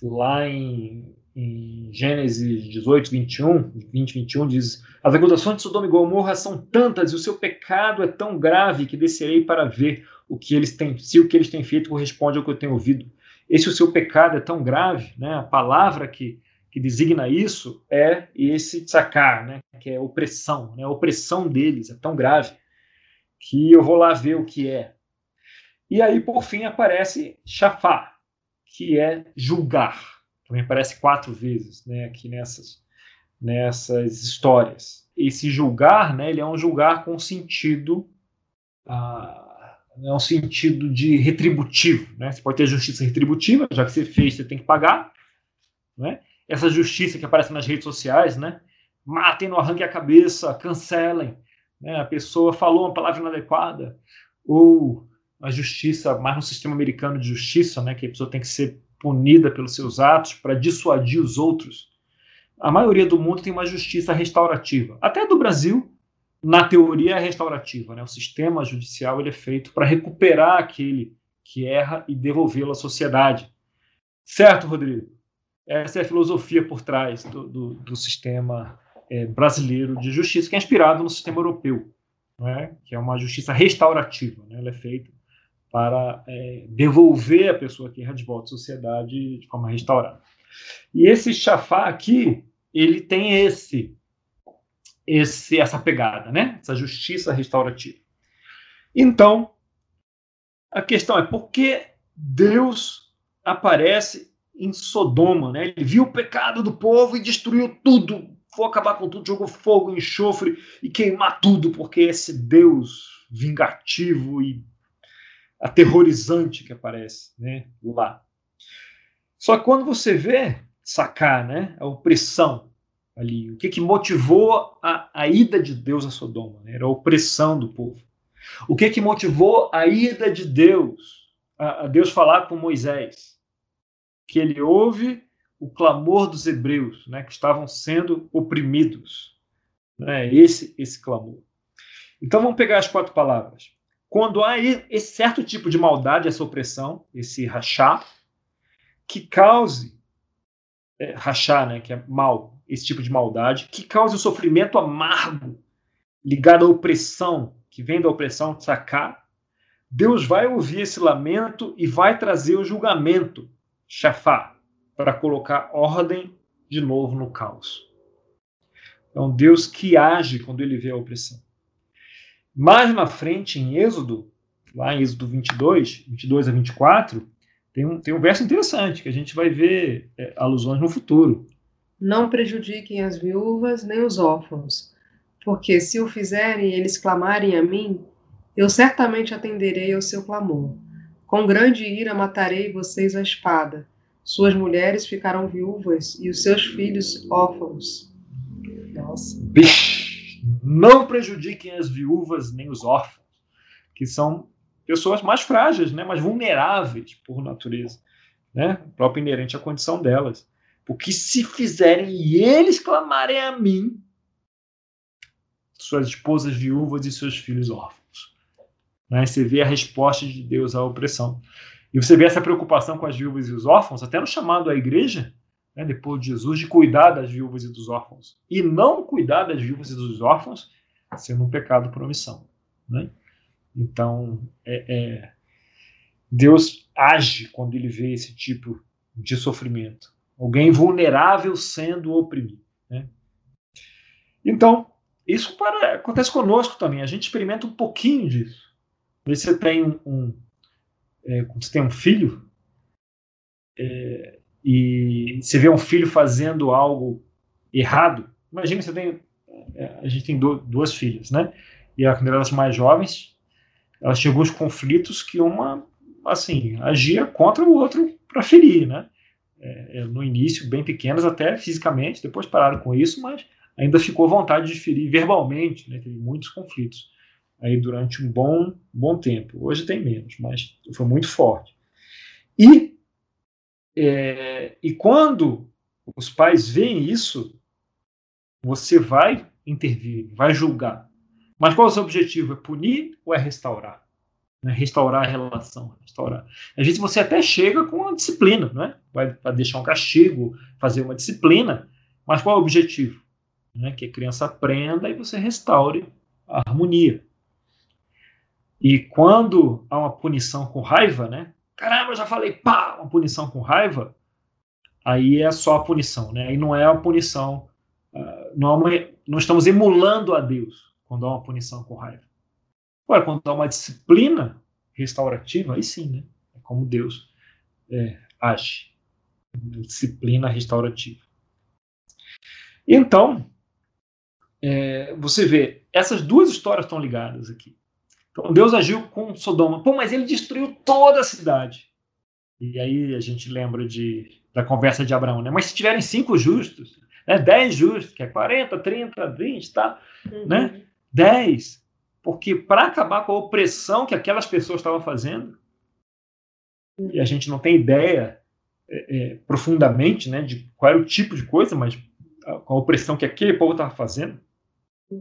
lá 0.00 0.46
em 0.46 1.17
em 1.40 1.88
Gênesis 1.92 2.64
18, 2.64 3.12
21, 3.12 3.70
20, 3.92 4.14
21, 4.14 4.48
diz: 4.48 4.82
As 5.04 5.14
acusações 5.14 5.56
de 5.56 5.62
Sodoma 5.62 5.86
e 5.86 5.88
Gomorra 5.88 6.34
são 6.34 6.58
tantas 6.58 7.12
e 7.12 7.14
o 7.14 7.18
seu 7.18 7.34
pecado 7.34 8.02
é 8.02 8.08
tão 8.08 8.36
grave 8.36 8.86
que 8.86 8.96
descerei 8.96 9.44
para 9.44 9.64
ver 9.64 10.04
o 10.28 10.36
que 10.36 10.56
eles 10.56 10.76
têm, 10.76 10.98
se 10.98 11.20
o 11.20 11.28
que 11.28 11.36
eles 11.36 11.48
têm 11.48 11.62
feito 11.62 11.90
corresponde 11.90 12.38
ao 12.38 12.44
que 12.44 12.50
eu 12.50 12.56
tenho 12.56 12.72
ouvido. 12.72 13.08
Esse 13.48 13.68
o 13.68 13.72
seu 13.72 13.92
pecado 13.92 14.36
é 14.36 14.40
tão 14.40 14.64
grave, 14.64 15.14
né? 15.16 15.34
A 15.34 15.44
palavra 15.44 16.08
que, 16.08 16.40
que 16.72 16.80
designa 16.80 17.28
isso 17.28 17.84
é 17.88 18.26
esse 18.34 18.84
tsacar, 18.84 19.46
né? 19.46 19.60
Que 19.80 19.90
é 19.90 20.00
opressão, 20.00 20.74
né? 20.74 20.82
A 20.82 20.90
opressão 20.90 21.48
deles 21.48 21.88
é 21.88 21.94
tão 21.94 22.16
grave 22.16 22.52
que 23.38 23.70
eu 23.70 23.80
vou 23.80 23.94
lá 23.94 24.12
ver 24.12 24.34
o 24.34 24.44
que 24.44 24.68
é. 24.68 24.92
E 25.88 26.02
aí, 26.02 26.20
por 26.20 26.42
fim, 26.42 26.64
aparece 26.64 27.38
chafá, 27.46 28.16
que 28.66 28.98
é 28.98 29.24
julgar 29.36 30.17
também 30.48 30.62
aparece 30.62 30.98
quatro 30.98 31.32
vezes 31.32 31.84
né, 31.86 32.06
aqui 32.06 32.28
nessas, 32.28 32.82
nessas 33.40 34.22
histórias. 34.22 35.06
Esse 35.14 35.50
julgar, 35.50 36.16
né, 36.16 36.30
ele 36.30 36.40
é 36.40 36.46
um 36.46 36.56
julgar 36.56 37.04
com 37.04 37.18
sentido, 37.18 38.08
ah, 38.86 39.76
é 40.02 40.12
um 40.12 40.18
sentido 40.18 40.88
de 40.88 41.16
retributivo. 41.16 42.08
Né? 42.18 42.32
Você 42.32 42.40
pode 42.40 42.56
ter 42.56 42.66
justiça 42.66 43.04
retributiva, 43.04 43.68
já 43.70 43.84
que 43.84 43.92
você 43.92 44.06
fez, 44.06 44.34
você 44.34 44.44
tem 44.44 44.56
que 44.56 44.64
pagar. 44.64 45.12
Né? 45.96 46.20
Essa 46.48 46.70
justiça 46.70 47.18
que 47.18 47.24
aparece 47.26 47.52
nas 47.52 47.66
redes 47.66 47.84
sociais, 47.84 48.36
né? 48.38 48.60
matem, 49.04 49.48
não 49.48 49.58
arranquem 49.58 49.84
a 49.84 49.88
cabeça, 49.88 50.54
cancelem. 50.54 51.36
Né? 51.78 51.94
A 52.00 52.04
pessoa 52.06 52.54
falou 52.54 52.86
uma 52.86 52.94
palavra 52.94 53.20
inadequada. 53.20 53.98
Ou 54.46 55.06
a 55.42 55.50
justiça, 55.50 56.18
mais 56.18 56.36
no 56.36 56.42
sistema 56.42 56.74
americano 56.74 57.18
de 57.18 57.28
justiça, 57.28 57.82
né, 57.82 57.94
que 57.94 58.06
a 58.06 58.08
pessoa 58.08 58.30
tem 58.30 58.40
que 58.40 58.48
ser 58.48 58.82
punida 59.00 59.50
pelos 59.50 59.74
seus 59.74 60.00
atos 60.00 60.34
para 60.34 60.54
dissuadir 60.54 61.20
os 61.20 61.38
outros. 61.38 61.88
A 62.60 62.70
maioria 62.70 63.06
do 63.06 63.18
mundo 63.18 63.42
tem 63.42 63.52
uma 63.52 63.66
justiça 63.66 64.12
restaurativa. 64.12 64.98
Até 65.00 65.26
do 65.26 65.38
Brasil, 65.38 65.92
na 66.42 66.68
teoria, 66.68 67.16
é 67.16 67.18
restaurativa. 67.20 67.94
Né? 67.94 68.02
O 68.02 68.08
sistema 68.08 68.64
judicial 68.64 69.20
ele 69.20 69.28
é 69.28 69.32
feito 69.32 69.72
para 69.72 69.86
recuperar 69.86 70.58
aquele 70.58 71.16
que 71.44 71.66
erra 71.66 72.04
e 72.08 72.14
devolvê-lo 72.14 72.72
à 72.72 72.74
sociedade. 72.74 73.52
Certo, 74.24 74.66
Rodrigo? 74.66 75.08
Essa 75.66 76.00
é 76.00 76.02
a 76.02 76.04
filosofia 76.04 76.66
por 76.66 76.80
trás 76.80 77.24
do, 77.24 77.48
do, 77.48 77.74
do 77.74 77.96
sistema 77.96 78.78
é, 79.10 79.26
brasileiro 79.26 79.96
de 80.00 80.10
justiça, 80.10 80.48
que 80.48 80.56
é 80.56 80.58
inspirado 80.58 81.02
no 81.02 81.10
sistema 81.10 81.38
europeu, 81.38 81.92
né? 82.38 82.76
que 82.84 82.94
é 82.94 82.98
uma 82.98 83.18
justiça 83.18 83.52
restaurativa. 83.52 84.42
Né? 84.48 84.58
Ela 84.58 84.70
é 84.70 84.72
feita 84.72 85.10
para 85.70 86.24
é, 86.26 86.66
devolver 86.68 87.50
a 87.50 87.58
pessoa 87.58 87.90
que 87.90 88.02
erra 88.02 88.14
de 88.14 88.24
volta 88.24 88.44
à 88.44 88.48
sociedade 88.48 89.38
de 89.38 89.46
forma 89.48 89.70
restaurada. 89.70 90.20
E 90.94 91.06
esse 91.06 91.34
chafá 91.34 91.86
aqui, 91.86 92.44
ele 92.72 93.00
tem 93.00 93.44
esse, 93.44 93.96
esse 95.06 95.60
essa 95.60 95.78
pegada, 95.78 96.32
né? 96.32 96.58
Essa 96.60 96.74
justiça 96.74 97.32
restaurativa. 97.32 97.98
Então, 98.94 99.50
a 100.70 100.82
questão 100.82 101.18
é 101.18 101.22
por 101.26 101.50
que 101.50 101.82
Deus 102.16 103.14
aparece 103.44 104.32
em 104.56 104.72
Sodoma, 104.72 105.52
né? 105.52 105.68
Ele 105.76 105.84
viu 105.84 106.02
o 106.04 106.12
pecado 106.12 106.62
do 106.62 106.72
povo 106.72 107.16
e 107.16 107.22
destruiu 107.22 107.78
tudo, 107.84 108.28
foi 108.54 108.66
acabar 108.66 108.94
com 108.94 109.08
tudo, 109.08 109.26
jogou 109.26 109.46
fogo, 109.46 109.94
enxofre 109.94 110.58
e 110.82 110.90
queimar 110.90 111.40
tudo, 111.40 111.70
porque 111.70 112.00
esse 112.00 112.32
Deus 112.32 113.26
vingativo 113.30 114.42
e 114.42 114.64
aterrorizante 115.60 116.64
que 116.64 116.72
aparece 116.72 117.32
né, 117.38 117.66
lá. 117.82 118.24
Só 119.38 119.58
que 119.58 119.64
quando 119.64 119.84
você 119.84 120.14
vê 120.14 120.58
sacar 120.82 121.46
né, 121.46 121.76
a 121.78 121.86
opressão 121.86 122.70
ali, 123.16 123.50
o 123.50 123.56
que, 123.56 123.68
que 123.68 123.80
motivou 123.80 124.78
a, 124.82 125.10
a 125.12 125.28
ida 125.28 125.60
de 125.60 125.74
Deus 125.74 126.06
a 126.06 126.10
Sodoma? 126.10 126.60
Né, 126.62 126.74
era 126.74 126.84
a 126.84 126.88
opressão 126.88 127.58
do 127.58 127.68
povo. 127.72 128.00
O 128.68 128.76
que 128.76 128.88
que 128.90 129.00
motivou 129.00 129.70
a 129.72 129.86
ida 129.86 130.30
de 130.30 130.44
Deus, 130.44 131.34
a, 131.58 131.84
a 131.84 131.86
Deus 131.86 132.10
falar 132.10 132.46
com 132.46 132.56
Moisés? 132.56 133.38
Que 134.26 134.38
ele 134.38 134.60
ouve 134.60 135.24
o 135.58 135.68
clamor 135.68 136.30
dos 136.30 136.46
hebreus, 136.46 137.06
né, 137.08 137.22
que 137.24 137.32
estavam 137.32 137.66
sendo 137.66 138.28
oprimidos. 138.32 139.36
Né, 139.98 140.32
esse, 140.32 140.74
esse 140.78 141.02
clamor. 141.02 141.42
Então 142.22 142.40
vamos 142.40 142.56
pegar 142.56 142.78
as 142.78 142.86
quatro 142.86 143.12
palavras. 143.12 143.72
Quando 144.08 144.42
há 144.42 144.58
esse 144.58 145.14
certo 145.14 145.44
tipo 145.44 145.68
de 145.68 145.76
maldade, 145.76 146.28
essa 146.28 146.42
opressão, 146.42 147.04
esse 147.14 147.44
rachar, 147.46 148.06
que 149.06 149.20
cause 149.20 149.98
é, 150.98 151.12
rachar, 151.12 151.68
né, 151.68 151.80
que 151.80 151.92
é 151.92 152.02
mal, 152.08 152.58
esse 152.68 152.84
tipo 152.84 153.02
de 153.02 153.10
maldade, 153.10 153.68
que 153.70 153.82
cause 153.82 154.16
o 154.16 154.18
sofrimento 154.18 154.78
amargo 154.78 155.62
ligado 156.24 156.66
à 156.66 156.68
opressão, 156.68 157.54
que 157.70 157.82
vem 157.82 158.00
da 158.00 158.08
opressão, 158.08 158.58
sacar, 158.58 159.26
Deus 159.90 160.26
vai 160.26 160.46
ouvir 160.46 160.82
esse 160.82 161.00
lamento 161.00 161.74
e 161.78 161.86
vai 161.86 162.18
trazer 162.18 162.56
o 162.56 162.64
julgamento, 162.64 163.48
chafá, 163.86 164.54
para 164.96 165.14
colocar 165.14 165.70
ordem 165.72 166.36
de 166.68 166.80
novo 166.80 167.16
no 167.16 167.30
caos. 167.30 167.88
Então, 169.10 169.30
Deus 169.34 169.66
que 169.66 169.96
age 169.96 170.40
quando 170.40 170.60
ele 170.60 170.76
vê 170.76 170.90
a 170.90 170.96
opressão. 170.96 171.40
Mais 172.60 172.92
na 172.92 173.06
frente, 173.06 173.60
em 173.60 173.76
Êxodo, 173.76 174.28
lá 174.74 174.92
em 174.92 175.00
Êxodo 175.00 175.28
22, 175.28 176.06
22 176.08 176.48
a 176.48 176.50
24, 176.50 177.24
tem 177.72 177.86
um, 177.86 178.00
tem 178.00 178.12
um 178.12 178.20
verso 178.20 178.42
interessante 178.42 179.00
que 179.00 179.08
a 179.08 179.12
gente 179.12 179.32
vai 179.32 179.48
ver 179.48 180.10
é, 180.18 180.34
alusões 180.36 180.80
no 180.80 180.88
futuro. 180.88 181.46
Não 182.00 182.28
prejudiquem 182.28 183.00
as 183.00 183.16
viúvas 183.16 183.84
nem 183.84 184.04
os 184.04 184.18
órfãos, 184.18 184.92
porque 185.44 185.80
se 185.80 186.00
o 186.00 186.08
fizerem 186.08 186.70
e 186.70 186.74
eles 186.74 186.98
clamarem 186.98 187.56
a 187.56 187.62
mim, 187.62 188.00
eu 188.56 188.68
certamente 188.68 189.32
atenderei 189.32 189.94
ao 189.94 190.02
seu 190.02 190.24
clamor. 190.24 190.74
Com 191.28 191.46
grande 191.46 191.84
ira 191.84 192.12
matarei 192.12 192.72
vocês 192.72 193.14
à 193.14 193.22
espada. 193.22 193.86
Suas 194.24 194.52
mulheres 194.52 195.06
ficarão 195.06 195.46
viúvas 195.46 196.18
e 196.20 196.28
os 196.28 196.42
seus 196.42 196.66
filhos 196.66 197.24
órfãos. 197.30 198.12
Nossa. 198.92 199.38
Bish, 199.44 199.97
não 200.68 201.06
prejudiquem 201.06 201.72
as 201.72 201.88
viúvas 201.88 202.52
nem 202.52 202.68
os 202.68 202.84
órfãos, 202.84 203.24
que 203.94 204.04
são 204.04 204.48
pessoas 204.86 205.22
mais 205.22 205.40
frágeis, 205.40 205.92
né, 205.92 206.04
mais 206.04 206.20
vulneráveis 206.20 207.14
por 207.26 207.42
natureza, 207.42 207.98
né, 208.54 208.74
próprio 208.96 209.22
inerente 209.22 209.56
à 209.56 209.58
condição 209.58 210.00
delas. 210.00 210.46
Porque 210.84 211.10
se 211.10 211.42
fizerem 211.42 212.10
e 212.10 212.36
eles 212.36 212.78
clamarem 212.78 213.40
a 213.40 213.58
mim, 213.58 214.02
suas 215.78 216.08
esposas 216.08 216.54
viúvas 216.54 217.06
e 217.06 217.12
seus 217.12 217.36
filhos 217.36 217.70
órfãos. 217.70 218.36
Né? 219.08 219.24
Você 219.24 219.44
vê 219.44 219.62
a 219.62 219.66
resposta 219.66 220.26
de 220.26 220.42
Deus 220.42 220.74
à 220.74 220.82
opressão. 220.82 221.40
E 221.92 222.02
você 222.02 222.16
vê 222.16 222.24
essa 222.24 222.40
preocupação 222.40 222.98
com 222.98 223.06
as 223.06 223.16
viúvas 223.16 223.48
e 223.48 223.52
os 223.52 223.64
órfãos, 223.64 224.02
até 224.02 224.20
no 224.20 224.26
chamado 224.26 224.68
à 224.68 224.74
igreja, 224.74 225.32
né, 225.78 225.84
depois 225.84 226.20
de 226.20 226.26
Jesus, 226.26 226.58
de 226.58 226.66
cuidar 226.66 227.12
das 227.12 227.30
viúvas 227.30 227.62
e 227.62 227.72
dos 227.72 227.88
órfãos. 227.88 228.36
E 228.50 228.60
não 228.60 229.04
cuidar 229.04 229.44
das 229.44 229.62
viúvas 229.62 229.90
e 229.90 229.94
dos 229.94 230.20
órfãos 230.20 230.72
sendo 231.16 231.44
um 231.44 231.50
pecado 231.50 231.88
por 231.92 232.02
omissão. 232.02 232.48
Né? 232.88 233.08
Então, 233.76 234.42
é, 234.64 234.84
é, 234.88 235.32
Deus 236.28 236.90
age 236.96 237.48
quando 237.50 237.76
ele 237.76 237.86
vê 237.86 238.12
esse 238.12 238.34
tipo 238.34 238.82
de 239.14 239.36
sofrimento. 239.36 240.12
Alguém 240.36 240.72
vulnerável 240.72 241.54
sendo 241.54 242.12
oprimido. 242.12 242.60
Né? 242.90 243.08
Então, 244.44 244.90
isso 245.24 245.56
para, 245.56 245.94
acontece 245.94 246.32
conosco 246.32 246.76
também. 246.76 247.02
A 247.02 247.06
gente 247.06 247.22
experimenta 247.22 247.68
um 247.68 247.72
pouquinho 247.72 248.28
disso. 248.28 248.74
Você 249.26 249.56
tem 249.56 249.84
um, 249.84 250.00
um 250.04 250.36
é, 251.24 251.44
você 251.44 251.70
tem 251.70 251.82
um 251.82 251.90
filho 251.90 252.50
é, 253.78 254.38
e 254.64 255.27
você 255.42 255.58
vê 255.58 255.68
um 255.68 255.78
filho 255.78 256.06
fazendo 256.06 256.70
algo 256.70 257.22
errado. 257.72 258.28
Imagina 258.52 258.82
você 258.82 258.92
tem, 258.92 259.20
é, 259.74 259.98
a 260.02 260.08
gente 260.08 260.24
tem 260.24 260.38
duas 260.38 260.94
filhas, 260.94 261.30
né? 261.30 261.52
E 261.96 262.04
quando 262.04 262.28
elas 262.28 262.50
mais 262.50 262.74
jovens, 262.74 263.36
elas 264.00 264.18
tinham 264.18 264.32
alguns 264.32 264.50
conflitos 264.50 265.22
que 265.22 265.40
uma, 265.40 265.84
assim, 266.24 266.78
agia 266.80 267.26
contra 267.26 267.64
o 267.64 267.74
outro 267.74 268.16
para 268.28 268.42
ferir, 268.42 268.86
né? 268.86 269.08
É, 269.60 269.98
é, 269.98 270.04
no 270.04 270.22
início, 270.22 270.70
bem 270.70 270.84
pequenas 270.84 271.24
até 271.24 271.56
fisicamente, 271.56 272.22
depois 272.22 272.46
pararam 272.46 272.78
com 272.78 272.94
isso, 272.94 273.20
mas 273.20 273.44
ainda 273.76 273.98
ficou 273.98 274.28
vontade 274.28 274.72
de 274.72 274.78
ferir 274.78 275.10
verbalmente, 275.10 275.90
né? 275.90 275.98
Teve 275.98 276.16
muitos 276.16 276.48
conflitos 276.50 277.10
aí 277.60 277.76
durante 277.76 278.24
um 278.24 278.30
bom, 278.30 278.72
bom 278.92 279.18
tempo. 279.18 279.58
Hoje 279.60 279.84
tem 279.84 280.00
menos, 280.00 280.36
mas 280.38 280.78
foi 280.94 281.06
muito 281.06 281.28
forte. 281.28 281.74
E, 282.56 282.96
é, 284.00 284.78
e 284.82 284.94
quando 284.94 285.68
os 286.16 286.30
pais 286.30 286.68
veem 286.68 287.04
isso, 287.04 287.58
você 288.62 288.98
vai 288.98 289.46
intervir, 289.66 290.30
vai 290.34 290.54
julgar. 290.54 291.08
Mas 291.58 291.74
qual 291.74 291.88
é 291.88 291.90
o 291.90 291.92
seu 291.92 292.02
objetivo? 292.04 292.52
É 292.52 292.56
punir 292.56 293.18
ou 293.24 293.34
é 293.34 293.38
restaurar? 293.38 294.06
Né? 294.62 294.72
Restaurar 294.72 295.24
a 295.24 295.30
relação, 295.30 295.96
restaurar. 296.00 296.46
Às 296.76 296.86
vezes 296.86 296.98
você 296.98 297.20
até 297.20 297.42
chega 297.42 297.84
com 297.84 297.98
uma 297.98 298.14
disciplina, 298.14 298.72
né? 298.72 298.94
vai, 299.12 299.36
vai 299.42 299.52
deixar 299.52 299.80
um 299.80 299.82
castigo, 299.84 300.56
fazer 300.78 301.02
uma 301.02 301.14
disciplina, 301.14 301.88
mas 302.26 302.42
qual 302.42 302.56
é 302.56 302.58
o 302.58 302.62
objetivo? 302.62 303.20
Né? 303.74 303.92
Que 303.92 304.06
a 304.06 304.12
criança 304.12 304.44
aprenda 304.44 305.08
e 305.08 305.14
você 305.14 305.36
restaure 305.36 306.06
a 306.46 306.62
harmonia. 306.66 307.24
E 308.80 309.00
quando 309.00 309.84
há 309.90 309.98
uma 309.98 310.12
punição 310.12 310.66
com 310.66 310.80
raiva, 310.80 311.28
né? 311.28 311.52
Caramba, 311.76 312.12
eu 312.12 312.16
já 312.16 312.26
falei, 312.26 312.52
pá, 312.52 312.87
uma 313.00 313.08
punição 313.08 313.50
com 313.50 313.60
raiva, 313.60 314.14
aí 315.04 315.40
é 315.40 315.50
só 315.50 315.76
a 315.76 315.84
punição, 315.84 316.32
né? 316.32 316.48
Aí 316.48 316.56
não 316.56 316.74
é 316.74 316.84
a 316.84 316.94
punição, 316.94 317.68
uh, 318.12 318.56
não, 318.56 318.72
é 318.72 318.76
uma, 318.76 319.08
não 319.26 319.38
estamos 319.38 319.66
emulando 319.66 320.34
a 320.34 320.40
Deus 320.40 320.94
quando 321.06 321.26
há 321.26 321.30
uma 321.30 321.42
punição 321.42 321.82
com 321.84 321.94
raiva. 321.94 322.22
Agora, 323.08 323.24
quando 323.24 323.40
há 323.46 323.54
uma 323.54 323.68
disciplina 323.68 324.62
restaurativa, 324.92 325.74
aí 325.74 325.82
sim, 325.82 326.10
né? 326.10 326.24
É 326.54 326.58
como 326.62 326.84
Deus 326.84 327.32
é, 327.90 328.18
age. 328.40 328.92
Disciplina 329.54 330.48
restaurativa. 330.48 331.20
Então, 332.86 333.50
é, 334.62 335.14
você 335.16 335.46
vê, 335.46 335.86
essas 335.92 336.22
duas 336.22 336.50
histórias 336.50 336.84
estão 336.86 336.98
ligadas 336.98 337.50
aqui. 337.50 337.76
Então, 338.30 338.52
Deus 338.52 338.74
agiu 338.74 339.08
com 339.08 339.34
Sodoma. 339.34 339.82
Pô, 339.82 339.96
mas 339.96 340.12
ele 340.12 340.24
destruiu 340.24 340.74
toda 340.84 341.20
a 341.20 341.24
cidade. 341.24 341.90
E 342.60 342.78
aí 342.80 343.14
a 343.14 343.20
gente 343.20 343.50
lembra 343.50 343.86
de, 343.86 344.40
da 344.52 344.64
conversa 344.64 345.04
de 345.04 345.14
Abraão, 345.14 345.42
né? 345.42 345.50
Mas 345.50 345.66
se 345.66 345.74
tiverem 345.74 346.00
cinco 346.00 346.36
justos, 346.36 347.00
né? 347.26 347.38
dez 347.38 347.74
justos, 347.74 348.12
que 348.12 348.22
é 348.22 348.26
40, 348.26 348.78
30, 348.78 349.26
20, 349.30 349.72
tá? 349.72 350.00
Uhum. 350.30 350.46
Né? 350.46 350.82
10. 351.12 351.84
Porque 352.22 352.54
para 352.54 352.86
acabar 352.86 353.24
com 353.24 353.32
a 353.32 353.38
opressão 353.38 354.06
que 354.06 354.14
aquelas 354.14 354.46
pessoas 354.46 354.80
estavam 354.80 355.00
fazendo, 355.00 355.56
e 357.12 357.20
a 357.20 357.24
gente 357.24 357.48
não 357.48 357.58
tem 357.58 357.76
ideia 357.76 358.40
é, 358.90 359.16
é, 359.16 359.34
profundamente 359.46 360.28
né, 360.28 360.42
de 360.42 360.68
qual 360.76 360.90
era 360.90 361.00
o 361.00 361.04
tipo 361.04 361.36
de 361.36 361.44
coisa, 361.44 361.76
mas 361.76 361.96
a, 362.44 362.54
com 362.54 362.74
a 362.74 362.78
opressão 362.78 363.16
que 363.16 363.24
aquele 363.24 363.52
povo 363.52 363.72
estava 363.72 363.90
fazendo, 363.90 364.40
uhum. 365.08 365.20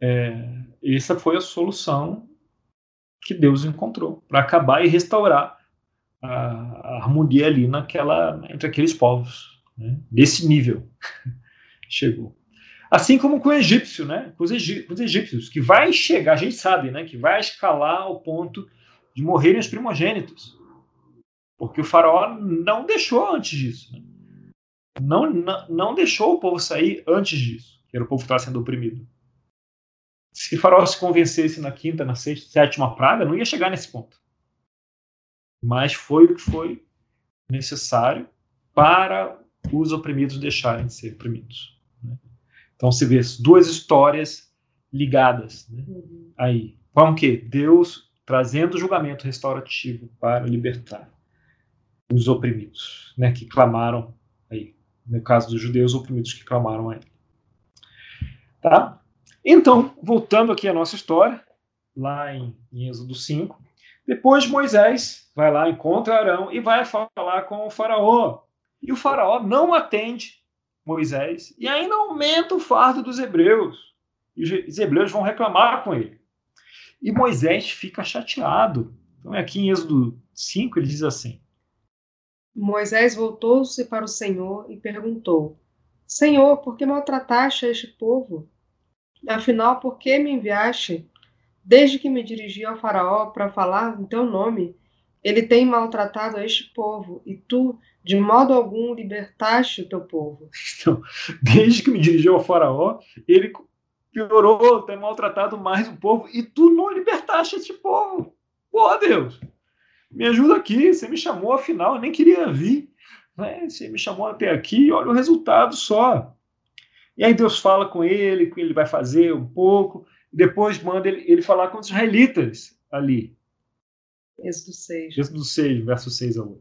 é, 0.00 0.48
essa 0.82 1.18
foi 1.18 1.36
a 1.36 1.40
solução 1.40 2.28
que 3.20 3.34
Deus 3.34 3.64
encontrou 3.64 4.22
para 4.28 4.40
acabar 4.40 4.84
e 4.84 4.88
restaurar 4.88 5.59
a, 6.22 6.98
harmonia 6.98 7.46
ali 7.46 7.66
naquela 7.66 8.40
entre 8.50 8.66
aqueles 8.66 8.92
povos, 8.92 9.62
né, 9.76 9.98
desse 10.10 10.46
nível 10.46 10.88
chegou. 11.88 12.36
Assim 12.90 13.18
como 13.18 13.40
com 13.40 13.50
o 13.50 13.52
egípcio, 13.52 14.04
né? 14.04 14.32
Com 14.36 14.42
os, 14.42 14.50
com 14.50 14.94
os, 14.94 15.00
egípcios, 15.00 15.48
que 15.48 15.60
vai 15.60 15.92
chegar, 15.92 16.32
a 16.32 16.36
gente 16.36 16.56
sabe, 16.56 16.90
né? 16.90 17.04
Que 17.04 17.16
vai 17.16 17.38
escalar 17.38 18.02
ao 18.02 18.20
ponto 18.20 18.68
de 19.14 19.22
morrerem 19.22 19.60
os 19.60 19.68
primogênitos. 19.68 20.58
Porque 21.56 21.80
o 21.80 21.84
faraó 21.84 22.34
não 22.34 22.84
deixou 22.84 23.32
antes 23.32 23.56
disso. 23.56 23.92
Né? 23.92 24.02
Não, 25.00 25.30
não, 25.30 25.68
não 25.68 25.94
deixou 25.94 26.34
o 26.34 26.40
povo 26.40 26.58
sair 26.58 27.04
antes 27.06 27.38
disso, 27.38 27.80
que 27.88 27.96
era 27.96 28.04
o 28.04 28.08
povo 28.08 28.22
que 28.22 28.24
estava 28.24 28.40
sendo 28.40 28.60
oprimido. 28.60 29.06
Se 30.32 30.56
o 30.56 30.60
faraó 30.60 30.84
se 30.84 30.98
convencesse 30.98 31.60
na 31.60 31.70
quinta, 31.70 32.04
na 32.04 32.14
sexta, 32.14 32.50
sétima 32.50 32.96
praga, 32.96 33.24
não 33.24 33.36
ia 33.36 33.44
chegar 33.44 33.70
nesse 33.70 33.90
ponto. 33.90 34.20
Mas 35.62 35.92
foi 35.92 36.24
o 36.24 36.34
que 36.34 36.40
foi 36.40 36.84
necessário 37.50 38.28
para 38.74 39.38
os 39.72 39.92
oprimidos 39.92 40.38
deixarem 40.38 40.86
de 40.86 40.94
ser 40.94 41.14
oprimidos. 41.14 41.78
Então 42.76 42.90
se 42.90 43.04
vê 43.04 43.20
duas 43.40 43.68
histórias 43.68 44.50
ligadas 44.92 45.68
né? 45.68 45.84
uhum. 45.86 46.32
aí. 46.36 46.78
Com 46.94 47.10
o 47.10 47.14
que? 47.14 47.36
Deus 47.36 48.10
trazendo 48.24 48.74
o 48.74 48.78
julgamento 48.78 49.24
restaurativo 49.24 50.08
para 50.18 50.46
libertar 50.46 51.10
os 52.12 52.28
oprimidos, 52.28 53.12
né? 53.16 53.32
Que 53.32 53.44
clamaram 53.44 54.14
aí. 54.48 54.74
No 55.06 55.20
caso 55.22 55.50
dos 55.50 55.60
judeus, 55.60 55.94
oprimidos 55.94 56.32
que 56.32 56.44
clamaram 56.44 56.90
a 56.90 56.96
ele. 56.96 57.06
Tá? 58.60 59.00
Então, 59.44 59.94
voltando 60.02 60.52
aqui 60.52 60.68
à 60.68 60.72
nossa 60.72 60.94
história, 60.94 61.42
lá 61.96 62.34
em, 62.34 62.56
em 62.72 62.88
Êxodo 62.88 63.14
5. 63.14 63.60
Depois 64.10 64.44
Moisés 64.44 65.30
vai 65.36 65.52
lá, 65.52 65.70
encontra 65.70 66.16
Arão 66.16 66.50
e 66.50 66.58
vai 66.58 66.84
falar 66.84 67.42
com 67.42 67.64
o 67.64 67.70
faraó. 67.70 68.42
E 68.82 68.90
o 68.90 68.96
faraó 68.96 69.40
não 69.40 69.72
atende 69.72 70.42
Moisés 70.84 71.54
e 71.56 71.68
ainda 71.68 71.94
aumenta 71.94 72.56
o 72.56 72.58
fardo 72.58 73.04
dos 73.04 73.20
hebreus. 73.20 73.78
E 74.36 74.42
os 74.42 74.78
hebreus 74.80 75.12
vão 75.12 75.22
reclamar 75.22 75.84
com 75.84 75.94
ele. 75.94 76.20
E 77.00 77.12
Moisés 77.12 77.70
fica 77.70 78.02
chateado. 78.02 78.92
Então, 79.20 79.32
aqui 79.32 79.60
em 79.60 79.70
Êxodo 79.70 80.20
5, 80.34 80.80
ele 80.80 80.88
diz 80.88 81.04
assim: 81.04 81.40
Moisés 82.52 83.14
voltou-se 83.14 83.84
para 83.84 84.04
o 84.04 84.08
Senhor 84.08 84.68
e 84.68 84.76
perguntou: 84.76 85.56
Senhor, 86.04 86.56
por 86.56 86.76
que 86.76 86.84
maltrataste 86.84 87.66
este 87.66 87.86
povo? 87.86 88.50
Afinal, 89.28 89.78
por 89.78 89.98
que 89.98 90.18
me 90.18 90.32
enviaste? 90.32 91.08
Desde 91.64 91.98
que 91.98 92.08
me 92.08 92.22
dirigi 92.22 92.64
ao 92.64 92.76
Faraó 92.76 93.26
para 93.26 93.50
falar 93.50 94.00
em 94.00 94.04
teu 94.04 94.24
nome, 94.24 94.76
ele 95.22 95.42
tem 95.42 95.66
maltratado 95.66 96.40
este 96.40 96.72
povo, 96.72 97.22
e 97.26 97.36
tu, 97.36 97.78
de 98.02 98.16
modo 98.18 98.54
algum, 98.54 98.94
libertaste 98.94 99.82
o 99.82 99.88
teu 99.88 100.00
povo. 100.00 100.48
Então, 100.80 101.02
desde 101.42 101.82
que 101.82 101.90
me 101.90 102.00
dirigi 102.00 102.28
ao 102.28 102.42
Faraó, 102.42 103.00
ele 103.28 103.52
piorou, 104.12 104.82
tem 104.82 104.96
maltratado 104.96 105.58
mais 105.58 105.86
o 105.88 105.96
povo, 105.96 106.26
e 106.32 106.42
tu 106.42 106.70
não 106.70 106.90
libertaste 106.90 107.56
este 107.56 107.74
povo. 107.74 108.34
Pô, 108.72 108.96
Deus, 108.96 109.38
me 110.10 110.26
ajuda 110.26 110.56
aqui, 110.56 110.92
você 110.92 111.06
me 111.06 111.16
chamou, 111.16 111.52
afinal, 111.52 111.94
eu 111.94 112.00
nem 112.00 112.10
queria 112.10 112.50
vir. 112.50 112.90
Né? 113.36 113.68
Você 113.68 113.88
me 113.88 113.98
chamou 113.98 114.26
até 114.26 114.50
aqui, 114.50 114.90
olha 114.90 115.10
o 115.10 115.14
resultado 115.14 115.76
só. 115.76 116.34
E 117.16 117.24
aí 117.24 117.34
Deus 117.34 117.58
fala 117.58 117.88
com 117.88 118.02
ele, 118.02 118.50
que 118.50 118.60
ele 118.60 118.72
vai 118.72 118.86
fazer 118.86 119.34
um 119.34 119.46
pouco, 119.46 120.06
depois 120.32 120.82
manda 120.82 121.08
ele, 121.08 121.24
ele 121.30 121.42
falar 121.42 121.68
com 121.68 121.78
os 121.78 121.88
israelitas 121.88 122.78
ali. 122.90 123.36
Êxodo 124.38 124.72
6. 124.72 125.18
Êxodo 125.18 125.44
6, 125.44 125.84
verso 125.84 126.10
6 126.10 126.38
a 126.38 126.44
8. 126.44 126.60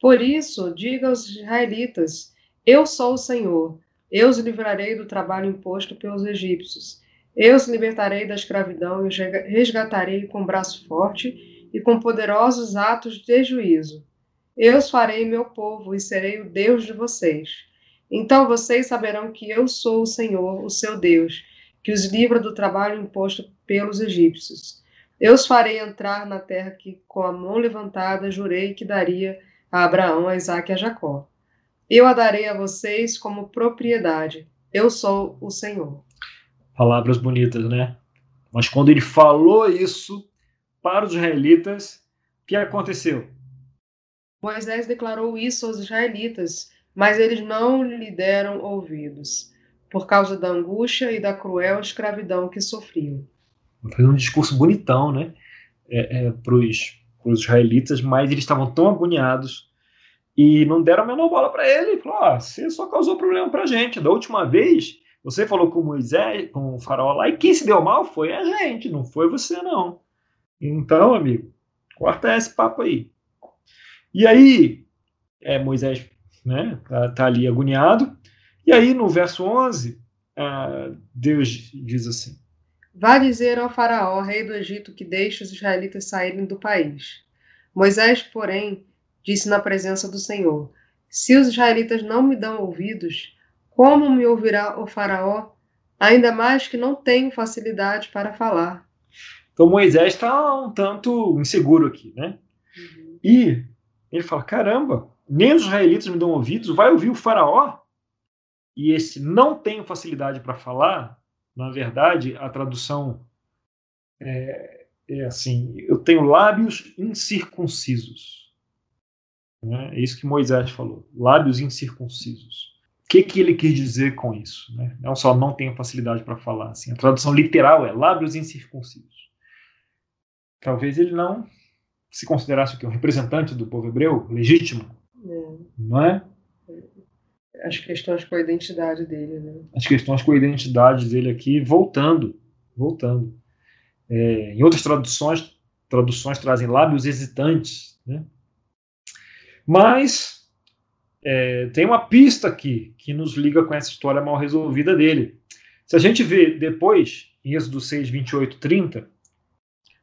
Por 0.00 0.20
isso, 0.20 0.74
diga 0.74 1.08
aos 1.08 1.28
israelitas: 1.28 2.34
Eu 2.64 2.86
sou 2.86 3.14
o 3.14 3.18
Senhor. 3.18 3.80
Eu 4.10 4.28
os 4.28 4.38
livrarei 4.38 4.94
do 4.94 5.06
trabalho 5.06 5.50
imposto 5.50 5.96
pelos 5.96 6.24
egípcios. 6.24 7.02
Eu 7.34 7.56
os 7.56 7.66
libertarei 7.66 8.26
da 8.26 8.34
escravidão 8.34 9.04
e 9.04 9.08
os 9.08 9.16
resgatarei 9.16 10.26
com 10.26 10.46
braço 10.46 10.86
forte 10.86 11.68
e 11.72 11.80
com 11.80 11.98
poderosos 11.98 12.76
atos 12.76 13.18
de 13.18 13.42
juízo. 13.42 14.06
Eu 14.56 14.78
os 14.78 14.88
farei 14.88 15.24
meu 15.26 15.44
povo 15.46 15.94
e 15.94 16.00
serei 16.00 16.40
o 16.40 16.48
Deus 16.48 16.84
de 16.84 16.92
vocês. 16.92 17.50
Então 18.10 18.46
vocês 18.46 18.86
saberão 18.86 19.32
que 19.32 19.50
eu 19.50 19.66
sou 19.66 20.02
o 20.02 20.06
Senhor, 20.06 20.64
o 20.64 20.70
seu 20.70 20.98
Deus, 20.98 21.44
que 21.86 21.92
os 21.92 22.06
livra 22.06 22.40
do 22.40 22.52
trabalho 22.52 23.00
imposto 23.00 23.48
pelos 23.64 24.00
egípcios. 24.00 24.82
Eu 25.20 25.34
os 25.34 25.46
farei 25.46 25.78
entrar 25.78 26.26
na 26.26 26.40
terra 26.40 26.72
que, 26.72 27.00
com 27.06 27.22
a 27.22 27.30
mão 27.30 27.58
levantada, 27.58 28.28
jurei 28.28 28.74
que 28.74 28.84
daria 28.84 29.38
a 29.70 29.84
Abraão, 29.84 30.26
a 30.26 30.34
Isaque 30.34 30.72
e 30.72 30.74
a 30.74 30.76
Jacó. 30.76 31.28
Eu 31.88 32.04
a 32.04 32.12
darei 32.12 32.48
a 32.48 32.56
vocês 32.56 33.16
como 33.16 33.50
propriedade. 33.50 34.48
Eu 34.72 34.90
sou 34.90 35.38
o 35.40 35.48
Senhor. 35.48 36.02
Palavras 36.76 37.18
bonitas, 37.18 37.64
né? 37.68 37.96
Mas 38.50 38.68
quando 38.68 38.88
ele 38.88 39.00
falou 39.00 39.70
isso 39.70 40.28
para 40.82 41.04
os 41.04 41.14
israelitas, 41.14 42.04
o 42.42 42.46
que 42.48 42.56
aconteceu? 42.56 43.28
Moisés 44.42 44.88
declarou 44.88 45.38
isso 45.38 45.64
aos 45.66 45.78
israelitas 45.78 46.68
mas 46.96 47.18
eles 47.18 47.42
não 47.42 47.82
lhe 47.82 48.10
deram 48.10 48.58
ouvidos, 48.62 49.52
por 49.90 50.06
causa 50.06 50.38
da 50.38 50.48
angústia 50.48 51.12
e 51.12 51.20
da 51.20 51.32
cruel 51.32 51.80
escravidão 51.80 52.48
que 52.48 52.60
sofriam. 52.60 53.26
Foi 53.94 54.04
um 54.04 54.14
discurso 54.14 54.56
bonitão, 54.56 55.12
né? 55.12 55.32
É, 55.88 56.26
é, 56.26 56.30
para 56.30 56.54
os 56.54 57.40
israelitas, 57.40 58.00
mas 58.00 58.30
eles 58.30 58.42
estavam 58.42 58.72
tão 58.72 58.88
agoniados 58.88 59.70
e 60.36 60.64
não 60.64 60.82
deram 60.82 61.04
a 61.04 61.06
menor 61.06 61.28
bola 61.28 61.50
para 61.50 61.68
ele. 61.68 61.98
Falou: 61.98 62.18
oh, 62.20 62.40
você 62.40 62.68
só 62.70 62.86
causou 62.86 63.16
problema 63.16 63.48
para 63.48 63.62
a 63.62 63.66
gente. 63.66 64.00
Da 64.00 64.10
última 64.10 64.44
vez, 64.44 64.98
você 65.22 65.46
falou 65.46 65.70
com 65.70 65.82
Moisés, 65.82 66.50
com 66.50 66.74
o 66.74 66.80
faraó 66.80 67.12
lá, 67.12 67.28
e 67.28 67.36
quem 67.36 67.54
se 67.54 67.64
deu 67.64 67.80
mal 67.80 68.04
foi 68.04 68.32
a 68.32 68.44
gente, 68.44 68.88
não 68.88 69.04
foi 69.04 69.28
você, 69.28 69.62
não. 69.62 70.00
Então, 70.60 71.14
amigo, 71.14 71.52
corta 71.96 72.36
esse 72.36 72.54
papo 72.54 72.82
aí. 72.82 73.10
E 74.12 74.26
aí, 74.26 74.84
é, 75.40 75.58
Moisés 75.62 76.08
né? 76.46 76.78
Tá, 76.88 77.08
tá 77.08 77.26
ali 77.26 77.48
agoniado. 77.48 78.16
E 78.66 78.72
aí 78.72 78.92
no 78.92 79.08
verso 79.08 79.44
11, 79.44 80.00
uh, 80.36 80.96
Deus 81.14 81.70
diz 81.72 82.06
assim: 82.08 82.36
Vá 82.92 83.18
dizer 83.18 83.58
ao 83.58 83.70
faraó, 83.70 84.20
rei 84.20 84.42
do 84.42 84.54
Egito, 84.54 84.92
que 84.92 85.04
deixe 85.04 85.44
os 85.44 85.52
israelitas 85.52 86.08
saírem 86.08 86.44
do 86.44 86.58
país. 86.58 87.24
Moisés, 87.74 88.22
porém, 88.22 88.84
disse 89.22 89.48
na 89.48 89.60
presença 89.60 90.10
do 90.10 90.18
Senhor: 90.18 90.72
Se 91.08 91.36
os 91.36 91.48
israelitas 91.48 92.02
não 92.02 92.22
me 92.22 92.34
dão 92.34 92.62
ouvidos, 92.62 93.36
como 93.70 94.10
me 94.10 94.26
ouvirá 94.26 94.80
o 94.80 94.86
faraó? 94.86 95.52
Ainda 96.00 96.32
mais 96.32 96.66
que 96.66 96.76
não 96.76 96.94
tenho 96.94 97.30
facilidade 97.30 98.08
para 98.08 98.32
falar. 98.32 98.86
Então 99.52 99.68
Moisés 99.68 100.14
está 100.14 100.54
um 100.54 100.70
tanto 100.70 101.40
inseguro 101.40 101.86
aqui, 101.86 102.12
né? 102.14 102.38
Uhum. 102.76 103.18
E 103.22 103.64
ele 104.10 104.22
fala: 104.22 104.42
caramba, 104.42 105.08
nem 105.28 105.54
os 105.54 105.62
israelitas 105.62 106.08
me 106.08 106.18
dão 106.18 106.30
ouvidos, 106.30 106.74
vai 106.74 106.90
ouvir 106.90 107.10
o 107.10 107.14
faraó? 107.14 107.78
E 108.76 108.92
esse 108.92 109.18
não 109.20 109.56
tenho 109.56 109.84
facilidade 109.84 110.40
para 110.40 110.54
falar, 110.54 111.18
na 111.56 111.70
verdade, 111.70 112.36
a 112.36 112.48
tradução 112.50 113.26
é, 114.20 114.86
é, 115.08 115.24
assim: 115.24 115.74
eu 115.78 115.98
tenho 115.98 116.22
lábios 116.22 116.92
incircuncisos. 116.98 118.52
Né? 119.62 119.90
É 119.94 120.00
isso 120.00 120.20
que 120.20 120.26
Moisés 120.26 120.70
falou: 120.70 121.08
lábios 121.16 121.58
incircuncisos. 121.58 122.76
O 123.04 123.08
que, 123.08 123.22
que 123.22 123.40
ele 123.40 123.54
quis 123.54 123.74
dizer 123.74 124.14
com 124.16 124.34
isso? 124.34 124.76
Né? 124.76 124.96
Não 125.00 125.14
só 125.14 125.34
não 125.34 125.52
tenho 125.52 125.76
facilidade 125.76 126.24
para 126.24 126.36
falar, 126.36 126.72
assim, 126.72 126.92
a 126.92 126.96
tradução 126.96 127.32
literal 127.32 127.86
é 127.86 127.92
lábios 127.92 128.34
incircuncisos. 128.34 129.30
Talvez 130.60 130.98
ele 130.98 131.12
não 131.12 131.48
se 132.10 132.26
considerasse 132.26 132.74
o 132.74 132.78
que 132.78 132.86
um 132.86 132.90
representante 132.90 133.54
do 133.54 133.66
povo 133.66 133.86
hebreu 133.86 134.26
legítimo, 134.28 134.84
é. 135.24 135.56
Não 135.78 136.04
é? 136.04 136.24
As 137.62 137.78
questões 137.78 138.24
com 138.24 138.34
a 138.34 138.40
identidade 138.40 139.06
dele, 139.06 139.40
né? 139.40 139.54
As 139.74 139.86
questões 139.86 140.22
com 140.22 140.32
a 140.32 140.36
identidade 140.36 141.08
dele 141.08 141.30
aqui, 141.30 141.60
voltando, 141.60 142.38
voltando. 142.76 143.34
É, 144.08 144.54
em 144.54 144.62
outras 144.62 144.82
traduções, 144.82 145.56
traduções 145.88 146.38
trazem 146.38 146.68
lábios 146.68 147.06
hesitantes, 147.06 147.98
né? 148.06 148.24
Mas 149.66 150.48
é, 151.24 151.66
tem 151.70 151.84
uma 151.84 152.06
pista 152.06 152.46
aqui 152.46 152.94
que 152.98 153.12
nos 153.12 153.34
liga 153.34 153.64
com 153.64 153.74
essa 153.74 153.90
história 153.90 154.22
mal 154.22 154.36
resolvida 154.36 154.94
dele. 154.94 155.40
Se 155.84 155.96
a 155.96 155.98
gente 155.98 156.22
vê 156.22 156.56
depois, 156.56 157.32
em 157.44 157.54
Êxodo 157.54 157.80
6, 157.80 158.08
28, 158.08 158.58
30, 158.58 159.10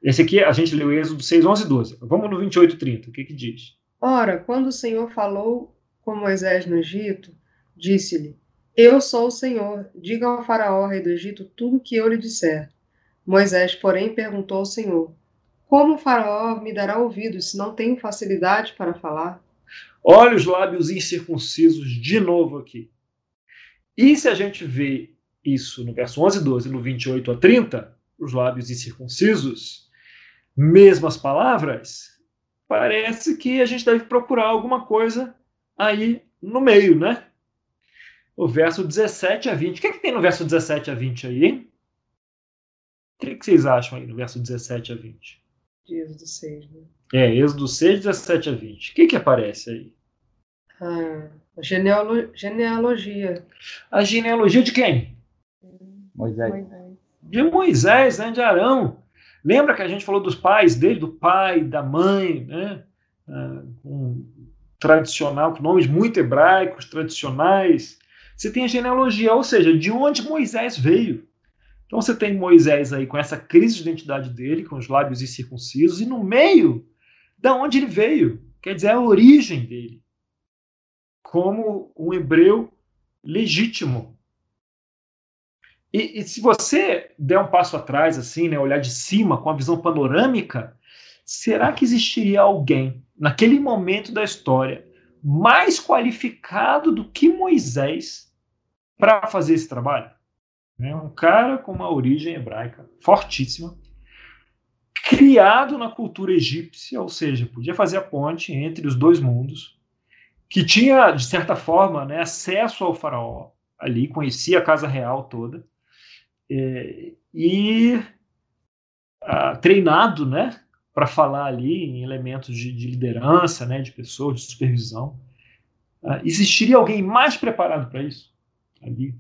esse 0.01 0.21
aqui 0.21 0.43
a 0.43 0.51
gente 0.51 0.75
leu 0.75 0.91
Êxodo 0.91 1.23
6, 1.23 1.45
11 1.45 1.67
12. 1.67 1.97
Vamos 2.01 2.29
no 2.29 2.39
28, 2.39 2.77
30. 2.77 3.09
O 3.09 3.13
que 3.13 3.23
que 3.23 3.33
diz? 3.33 3.77
Ora, 4.01 4.37
quando 4.37 4.67
o 4.67 4.71
Senhor 4.71 5.09
falou 5.11 5.73
com 6.01 6.13
Moisés 6.13 6.65
no 6.65 6.75
Egito, 6.75 7.33
disse-lhe: 7.75 8.37
Eu 8.75 9.01
sou 9.01 9.27
o 9.27 9.31
Senhor, 9.31 9.89
diga 9.95 10.27
ao 10.27 10.43
Faraó, 10.43 10.87
rei 10.87 11.01
do 11.01 11.09
Egito, 11.09 11.45
tudo 11.45 11.77
o 11.77 11.79
que 11.79 11.95
eu 11.95 12.07
lhe 12.07 12.17
disser. 12.17 12.69
Moisés, 13.25 13.75
porém, 13.75 14.13
perguntou 14.13 14.57
ao 14.57 14.65
Senhor: 14.65 15.13
Como 15.67 15.95
o 15.95 15.97
Faraó 15.97 16.61
me 16.61 16.73
dará 16.73 16.97
ouvidos 16.97 17.51
se 17.51 17.57
não 17.57 17.73
tenho 17.73 17.99
facilidade 17.99 18.73
para 18.73 18.93
falar? 18.93 19.43
Olha 20.03 20.35
os 20.35 20.45
lábios 20.45 20.89
incircuncisos 20.89 21.89
de 21.89 22.19
novo 22.19 22.57
aqui. 22.57 22.91
E 23.97 24.15
se 24.15 24.27
a 24.27 24.33
gente 24.33 24.65
vê 24.65 25.13
isso 25.45 25.85
no 25.85 25.93
verso 25.93 26.21
11 26.21 26.39
e 26.39 26.43
12, 26.43 26.69
no 26.69 26.81
28 26.81 27.31
a 27.31 27.37
30, 27.37 27.97
os 28.19 28.33
lábios 28.33 28.69
incircuncisos, 28.69 29.89
mesmas 30.55 31.17
palavras, 31.17 32.19
parece 32.67 33.37
que 33.37 33.61
a 33.61 33.65
gente 33.65 33.85
deve 33.85 34.05
procurar 34.05 34.45
alguma 34.45 34.85
coisa 34.85 35.35
aí 35.77 36.21
no 36.41 36.59
meio, 36.59 36.97
né? 36.97 37.25
O 38.35 38.47
verso 38.47 38.83
17 38.83 39.49
a 39.49 39.53
20. 39.53 39.77
O 39.77 39.81
que, 39.81 39.87
é 39.87 39.91
que 39.91 39.99
tem 39.99 40.11
no 40.11 40.21
verso 40.21 40.43
17 40.43 40.89
a 40.89 40.95
20 40.95 41.27
aí? 41.27 41.51
O 43.15 43.25
que, 43.25 43.29
é 43.31 43.35
que 43.35 43.45
vocês 43.45 43.65
acham 43.65 43.97
aí 43.97 44.07
no 44.07 44.15
verso 44.15 44.39
17 44.39 44.91
a 44.91 44.95
20? 44.95 45.43
Êxodo 45.89 46.25
6, 46.25 46.69
né? 46.71 46.81
É, 47.13 47.35
Êxodo 47.35 47.67
6, 47.67 47.99
17 47.99 48.49
a 48.49 48.53
20. 48.53 48.91
O 48.91 48.95
que, 48.95 49.07
que 49.07 49.15
aparece 49.15 49.69
aí? 49.69 49.93
Ah, 50.81 51.29
a 51.57 51.61
genealo 51.61 52.35
genealogia. 52.35 53.45
A 53.91 54.03
genealogia 54.03 54.63
de 54.63 54.71
quem? 54.71 55.15
Moisés. 56.15 56.53
De 57.21 57.43
Moisés, 57.43 58.17
né? 58.17 58.31
De 58.31 58.41
Arão. 58.41 59.03
Lembra 59.43 59.75
que 59.75 59.81
a 59.81 59.87
gente 59.87 60.05
falou 60.05 60.21
dos 60.21 60.35
pais 60.35 60.75
dele, 60.75 60.99
do 60.99 61.09
pai, 61.09 61.63
da 61.63 61.83
mãe, 61.83 62.45
né? 62.45 62.83
Ah, 63.27 63.61
um 63.85 64.25
tradicional, 64.79 65.53
com 65.53 65.63
nomes 65.63 65.87
muito 65.87 66.19
hebraicos, 66.19 66.85
tradicionais. 66.85 67.99
Você 68.35 68.51
tem 68.51 68.63
a 68.63 68.67
genealogia, 68.67 69.33
ou 69.33 69.43
seja, 69.43 69.77
de 69.77 69.91
onde 69.91 70.23
Moisés 70.23 70.77
veio. 70.77 71.27
Então 71.85 72.01
você 72.01 72.15
tem 72.15 72.35
Moisés 72.35 72.91
aí 72.91 73.05
com 73.05 73.17
essa 73.17 73.37
crise 73.37 73.75
de 73.75 73.81
identidade 73.81 74.29
dele, 74.29 74.65
com 74.65 74.77
os 74.77 74.87
lábios 74.87 75.21
incircuncisos, 75.21 76.01
e 76.01 76.05
no 76.05 76.23
meio, 76.23 76.87
da 77.37 77.53
onde 77.53 77.77
ele 77.77 77.87
veio, 77.87 78.41
quer 78.61 78.73
dizer, 78.73 78.89
a 78.89 78.99
origem 78.99 79.65
dele, 79.65 80.01
como 81.21 81.93
um 81.95 82.13
hebreu 82.13 82.73
legítimo. 83.23 84.17
E, 85.93 86.19
e, 86.19 86.23
se 86.23 86.41
você 86.41 87.11
der 87.19 87.39
um 87.39 87.47
passo 87.47 87.77
atrás, 87.77 88.17
assim, 88.17 88.49
né, 88.49 88.57
olhar 88.57 88.79
de 88.79 88.89
cima, 88.89 89.39
com 89.39 89.49
a 89.51 89.55
visão 89.55 89.79
panorâmica, 89.79 90.75
será 91.23 91.71
que 91.71 91.85
existiria 91.85 92.41
alguém, 92.41 93.05
naquele 93.15 93.59
momento 93.59 94.11
da 94.11 94.23
história, 94.23 94.83
mais 95.23 95.79
qualificado 95.79 96.91
do 96.91 97.09
que 97.09 97.29
Moisés 97.29 98.33
para 98.97 99.25
fazer 99.27 99.53
esse 99.53 99.69
trabalho? 99.69 100.11
É 100.79 100.93
um 100.95 101.09
cara 101.09 101.57
com 101.57 101.71
uma 101.71 101.89
origem 101.89 102.33
hebraica 102.33 102.89
fortíssima, 103.01 103.77
criado 105.05 105.77
na 105.77 105.89
cultura 105.89 106.33
egípcia, 106.33 107.01
ou 107.01 107.07
seja, 107.07 107.45
podia 107.45 107.73
fazer 107.73 107.97
a 107.97 108.01
ponte 108.01 108.51
entre 108.51 108.85
os 108.85 108.95
dois 108.95 109.19
mundos, 109.19 109.79
que 110.49 110.65
tinha, 110.65 111.11
de 111.11 111.25
certa 111.25 111.55
forma, 111.55 112.05
né, 112.05 112.21
acesso 112.21 112.83
ao 112.83 112.93
faraó 112.93 113.51
ali, 113.77 114.07
conhecia 114.07 114.59
a 114.59 114.63
casa 114.63 114.87
real 114.87 115.23
toda, 115.23 115.65
é, 116.49 117.13
e 117.33 118.01
ah, 119.21 119.55
treinado 119.55 120.25
né, 120.25 120.59
para 120.93 121.07
falar 121.07 121.45
ali 121.45 121.85
em 121.85 122.03
elementos 122.03 122.55
de, 122.55 122.71
de, 122.71 122.87
liderança, 122.87 123.65
né, 123.65 123.81
de 123.81 123.91
pessoas, 123.91 124.41
de 124.41 124.51
supervisão. 124.51 125.17
Ah, 126.03 126.21
existiria 126.23 126.77
alguém 126.77 127.01
mais 127.01 127.35
preparado 127.35 127.89
para 127.89 128.03
isso 128.03 128.31
ali? 128.81 129.15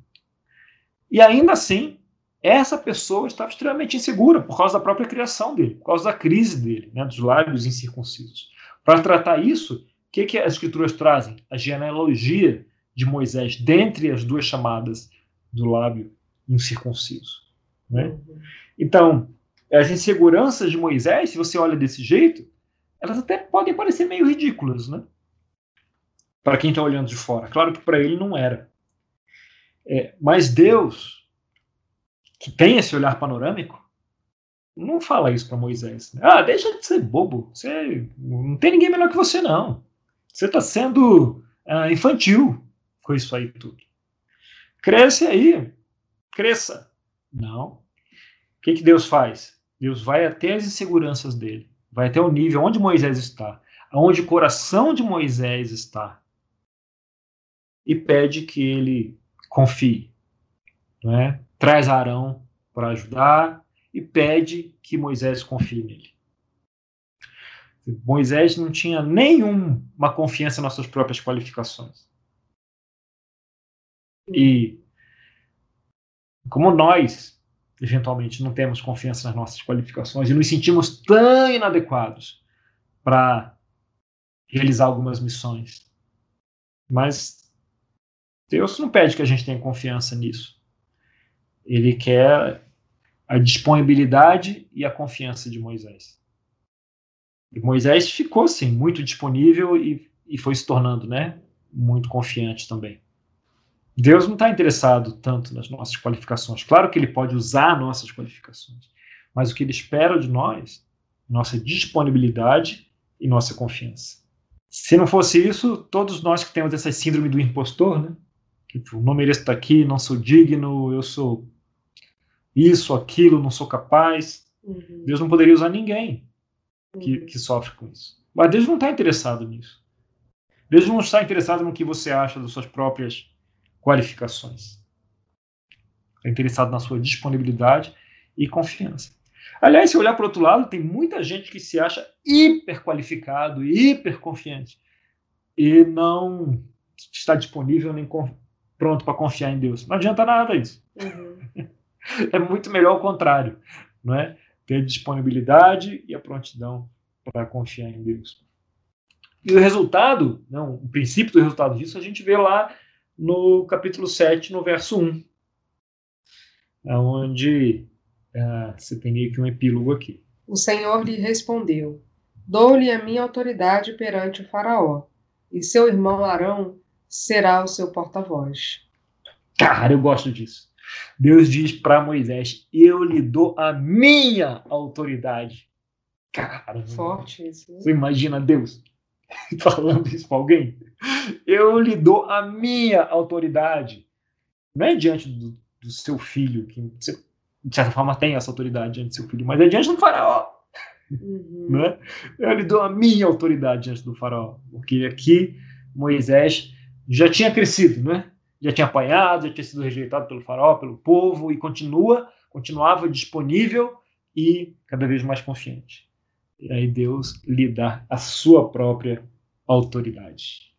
E 1.09 1.21
ainda 1.21 1.53
assim, 1.53 1.97
essa 2.41 2.77
pessoa 2.77 3.27
estava 3.27 3.49
extremamente 3.49 3.95
insegura 3.95 4.41
por 4.41 4.57
causa 4.57 4.77
da 4.77 4.83
própria 4.83 5.07
criação 5.07 5.55
dele, 5.55 5.75
por 5.75 5.85
causa 5.85 6.03
da 6.05 6.13
crise 6.13 6.61
dele, 6.61 6.91
né, 6.93 7.05
dos 7.05 7.19
lábios 7.19 7.65
incircuncisos. 7.65 8.49
Para 8.83 9.01
tratar 9.01 9.43
isso, 9.43 9.75
o 9.75 10.11
que, 10.11 10.25
que 10.25 10.37
as 10.37 10.53
escrituras 10.53 10.91
trazem? 10.91 11.37
A 11.49 11.57
genealogia 11.57 12.65
de 12.95 13.05
Moisés, 13.05 13.59
dentre 13.59 14.11
as 14.11 14.23
duas 14.23 14.45
chamadas 14.45 15.09
do 15.51 15.65
lábio 15.65 16.11
incircunciso. 16.47 17.41
Né? 17.89 18.17
Então, 18.77 19.29
as 19.73 19.89
inseguranças 19.89 20.69
de 20.71 20.77
Moisés, 20.77 21.31
se 21.31 21.37
você 21.37 21.57
olha 21.57 21.75
desse 21.75 22.03
jeito, 22.03 22.47
elas 23.01 23.17
até 23.17 23.37
podem 23.37 23.73
parecer 23.73 24.05
meio 24.05 24.27
ridículas, 24.27 24.87
né? 24.87 25.03
Para 26.43 26.57
quem 26.57 26.69
está 26.69 26.81
olhando 26.81 27.07
de 27.07 27.15
fora. 27.15 27.47
Claro 27.47 27.73
que 27.73 27.81
para 27.81 27.99
ele 27.99 28.15
não 28.15 28.37
era. 28.37 28.71
É, 29.85 30.15
mas 30.21 30.49
Deus, 30.53 31.27
que 32.39 32.51
tem 32.51 32.77
esse 32.77 32.95
olhar 32.95 33.19
panorâmico, 33.19 33.83
não 34.75 34.99
fala 35.01 35.31
isso 35.31 35.47
para 35.47 35.57
Moisés. 35.57 36.13
Né? 36.13 36.21
Ah, 36.23 36.41
deixa 36.41 36.77
de 36.77 36.85
ser 36.85 37.01
bobo. 37.01 37.51
Você 37.53 38.09
não 38.17 38.57
tem 38.57 38.71
ninguém 38.71 38.89
melhor 38.89 39.09
que 39.09 39.15
você 39.15 39.41
não. 39.41 39.83
Você 40.31 40.45
está 40.45 40.61
sendo 40.61 41.43
ah, 41.65 41.91
infantil 41.91 42.63
com 43.01 43.13
isso 43.13 43.35
aí 43.35 43.49
tudo. 43.51 43.77
Cresce 44.81 45.25
aí, 45.25 45.71
cresça. 46.31 46.91
Não. 47.31 47.65
O 47.67 48.61
que, 48.61 48.73
que 48.73 48.83
Deus 48.83 49.05
faz? 49.05 49.61
Deus 49.83 50.01
vai 50.01 50.25
até 50.25 50.53
as 50.53 50.65
inseguranças 50.65 51.35
dele, 51.35 51.69
vai 51.91 52.07
até 52.07 52.21
o 52.21 52.31
nível 52.31 52.63
onde 52.63 52.79
Moisés 52.79 53.17
está, 53.17 53.61
aonde 53.91 54.21
o 54.21 54.25
coração 54.25 54.93
de 54.93 55.03
Moisés 55.03 55.71
está, 55.71 56.23
e 57.85 57.93
pede 57.93 58.43
que 58.43 58.61
ele 58.61 59.19
confie. 59.49 60.09
Não 61.03 61.19
é? 61.19 61.43
Traz 61.59 61.89
Arão 61.89 62.47
para 62.73 62.91
ajudar 62.91 63.61
e 63.93 64.01
pede 64.01 64.73
que 64.81 64.97
Moisés 64.97 65.43
confie 65.43 65.83
nele. 65.83 66.13
Moisés 68.05 68.55
não 68.55 68.71
tinha 68.71 69.01
nenhuma 69.01 70.13
confiança 70.15 70.61
nas 70.61 70.75
suas 70.75 70.87
próprias 70.87 71.19
qualificações. 71.19 72.07
E 74.29 74.79
como 76.49 76.71
nós, 76.71 77.37
eventualmente, 77.83 78.41
não 78.41 78.53
temos 78.53 78.79
confiança 78.79 79.27
nas 79.27 79.35
nossas 79.35 79.61
qualificações 79.61 80.29
e 80.29 80.33
nos 80.33 80.47
sentimos 80.47 81.01
tão 81.01 81.51
inadequados 81.51 82.41
para 83.03 83.57
realizar 84.47 84.85
algumas 84.85 85.19
missões. 85.19 85.85
Mas 86.89 87.51
Deus 88.49 88.79
não 88.79 88.89
pede 88.89 89.17
que 89.17 89.21
a 89.21 89.25
gente 89.25 89.43
tenha 89.43 89.59
confiança 89.59 90.15
nisso. 90.15 90.57
Ele 91.65 91.93
quer 91.95 92.63
a 93.27 93.37
disponibilidade 93.37 94.65
e 94.71 94.85
a 94.85 94.91
confiança 94.91 95.49
de 95.49 95.59
Moisés. 95.59 96.17
E 97.51 97.59
Moisés 97.59 98.09
ficou, 98.09 98.47
sim, 98.47 98.71
muito 98.71 99.03
disponível 99.03 99.75
e, 99.75 100.09
e 100.25 100.37
foi 100.37 100.55
se 100.55 100.65
tornando 100.65 101.05
né, 101.05 101.37
muito 101.71 102.07
confiante 102.07 102.65
também. 102.65 103.02
Deus 103.95 104.25
não 104.25 104.33
está 104.33 104.49
interessado 104.49 105.13
tanto 105.13 105.53
nas 105.53 105.69
nossas 105.69 105.95
qualificações. 105.95 106.63
Claro 106.63 106.89
que 106.89 106.97
ele 106.97 107.07
pode 107.07 107.35
usar 107.35 107.79
nossas 107.79 108.11
qualificações, 108.11 108.89
mas 109.33 109.51
o 109.51 109.55
que 109.55 109.63
ele 109.63 109.71
espera 109.71 110.19
de 110.19 110.27
nós, 110.27 110.85
nossa 111.29 111.59
disponibilidade 111.59 112.87
e 113.19 113.27
nossa 113.27 113.53
confiança. 113.53 114.23
Se 114.69 114.97
não 114.97 115.05
fosse 115.05 115.47
isso, 115.47 115.77
todos 115.77 116.23
nós 116.23 116.43
que 116.43 116.53
temos 116.53 116.73
essa 116.73 116.91
síndrome 116.91 117.29
do 117.29 117.39
impostor, 117.39 118.01
né? 118.01 118.15
Que 118.67 118.79
tipo, 118.79 118.99
não 118.99 119.13
mereço 119.13 119.41
estar 119.41 119.53
aqui, 119.53 119.85
não 119.85 119.99
sou 119.99 120.17
digno, 120.17 120.91
eu 120.91 121.03
sou 121.03 121.47
isso, 122.55 122.95
aquilo, 122.95 123.41
não 123.41 123.51
sou 123.51 123.67
capaz. 123.67 124.47
Uhum. 124.63 125.03
Deus 125.05 125.19
não 125.19 125.29
poderia 125.29 125.53
usar 125.53 125.69
ninguém 125.69 126.27
que, 126.99 127.19
uhum. 127.19 127.25
que 127.27 127.37
sofre 127.37 127.75
com 127.75 127.87
isso. 127.87 128.19
Mas 128.33 128.49
Deus 128.49 128.67
não 128.67 128.73
está 128.73 128.89
interessado 128.89 129.47
nisso. 129.47 129.83
Deus 130.67 130.87
não 130.87 130.99
está 130.99 131.21
interessado 131.21 131.63
no 131.63 131.71
que 131.71 131.83
você 131.83 132.09
acha 132.09 132.39
das 132.39 132.51
suas 132.51 132.65
próprias 132.65 133.31
qualificações. 133.83 134.81
É 136.25 136.29
interessado 136.29 136.71
na 136.71 136.79
sua 136.79 136.99
disponibilidade 136.99 137.93
e 138.37 138.47
confiança. 138.47 139.11
Aliás, 139.61 139.91
se 139.91 139.97
olhar 139.97 140.13
para 140.13 140.23
o 140.23 140.27
outro 140.27 140.41
lado, 140.41 140.69
tem 140.69 140.79
muita 140.79 141.21
gente 141.21 141.51
que 141.51 141.59
se 141.59 141.79
acha 141.79 142.05
hiper 142.25 142.83
qualificado, 142.83 143.63
hiper 143.63 144.19
confiante 144.19 144.79
e 145.57 145.83
não 145.83 146.63
está 147.11 147.35
disponível 147.35 147.93
nem 147.93 148.07
pronto 148.77 149.05
para 149.05 149.13
confiar 149.13 149.51
em 149.51 149.59
Deus. 149.59 149.85
Não 149.87 149.97
adianta 149.97 150.25
nada 150.25 150.55
isso. 150.55 150.83
Uhum. 150.95 151.67
é 152.31 152.39
muito 152.39 152.69
melhor 152.69 152.97
o 152.97 153.01
contrário, 153.01 153.59
não 154.03 154.15
é? 154.15 154.37
Ter 154.65 154.77
a 154.77 154.85
disponibilidade 154.85 156.03
e 156.07 156.15
a 156.15 156.19
prontidão 156.19 156.89
para 157.23 157.45
confiar 157.45 157.89
em 157.89 158.01
Deus. 158.01 158.43
E 159.43 159.53
o 159.53 159.59
resultado, 159.59 160.43
não, 160.49 160.75
o 160.75 160.87
princípio 160.87 161.33
do 161.33 161.41
resultado 161.41 161.77
disso, 161.77 161.97
a 161.97 162.01
gente 162.01 162.23
vê 162.23 162.37
lá 162.37 162.73
no 163.17 163.65
capítulo 163.65 164.07
7, 164.07 164.51
no 164.51 164.63
verso 164.63 164.99
1, 164.99 165.23
onde 166.85 167.87
uh, 168.35 168.73
você 168.77 168.99
tem 168.99 169.13
meio 169.13 169.31
que 169.31 169.39
um 169.39 169.45
epílogo 169.45 169.91
aqui. 169.91 170.23
O 170.47 170.55
Senhor 170.55 171.03
lhe 171.03 171.15
respondeu: 171.15 172.03
Dou-lhe 172.47 172.91
a 172.91 173.03
minha 173.03 173.21
autoridade 173.21 173.93
perante 173.93 174.41
o 174.41 174.49
Faraó, 174.49 175.07
e 175.51 175.63
seu 175.63 175.87
irmão 175.87 176.25
Arão 176.25 176.79
será 177.07 177.63
o 177.63 177.67
seu 177.67 177.91
porta-voz. 177.91 178.81
Cara, 179.57 179.93
eu 179.93 180.01
gosto 180.01 180.31
disso. 180.31 180.69
Deus 181.17 181.49
diz 181.49 181.71
para 181.71 182.03
Moisés: 182.03 182.67
Eu 182.73 183.03
lhe 183.03 183.21
dou 183.21 183.55
a 183.57 183.71
minha 183.71 184.63
autoridade. 184.69 185.69
Cara, 186.31 186.85
forte 186.87 187.47
isso. 187.47 187.71
Né? 187.71 187.79
Você 187.79 187.91
imagina 187.91 188.41
Deus 188.41 188.83
falando 189.59 190.07
isso 190.07 190.27
para 190.27 190.37
alguém? 190.37 190.77
Eu 191.45 191.79
lhe 191.79 191.95
dou 191.95 192.25
a 192.25 192.45
minha 192.45 193.03
autoridade. 193.03 194.05
Não 194.75 194.87
é 194.87 194.95
diante 194.95 195.29
do, 195.29 195.57
do 195.81 195.91
seu 195.91 196.17
filho, 196.17 196.65
que 196.67 196.81
de 196.81 197.75
certa 197.75 197.91
forma 197.91 198.15
tem 198.15 198.35
essa 198.35 198.49
autoridade 198.49 198.93
diante 198.93 199.09
do 199.09 199.15
seu 199.15 199.27
filho, 199.27 199.45
mas 199.45 199.59
é 199.59 199.67
diante 199.67 199.89
do 199.89 199.97
faraó. 199.97 200.47
Uhum. 201.11 201.67
Né? 201.69 201.97
Eu 202.39 202.53
lhe 202.53 202.63
dou 202.63 202.81
a 202.81 202.89
minha 202.89 203.25
autoridade 203.25 203.83
diante 203.83 204.03
do 204.03 204.15
faraó. 204.15 204.55
Porque 204.71 205.07
aqui 205.11 205.57
Moisés 205.95 206.73
já 207.07 207.29
tinha 207.29 207.51
crescido, 207.51 208.03
né? 208.03 208.31
já 208.63 208.71
tinha 208.71 208.87
apanhado, 208.87 209.47
já 209.47 209.53
tinha 209.53 209.65
sido 209.65 209.81
rejeitado 209.81 210.25
pelo 210.25 210.41
faraó, 210.41 210.75
pelo 210.75 210.97
povo, 210.97 211.51
e 211.51 211.57
continua, 211.57 212.29
continuava 212.49 213.09
disponível 213.09 213.93
e 214.33 214.73
cada 214.87 215.05
vez 215.05 215.21
mais 215.21 215.41
confiante. 215.41 216.07
E 216.59 216.71
aí 216.71 216.87
Deus 216.87 217.41
lhe 217.45 217.67
dá 217.67 218.05
a 218.09 218.17
sua 218.17 218.71
própria 218.71 219.23
autoridade. 219.67 220.73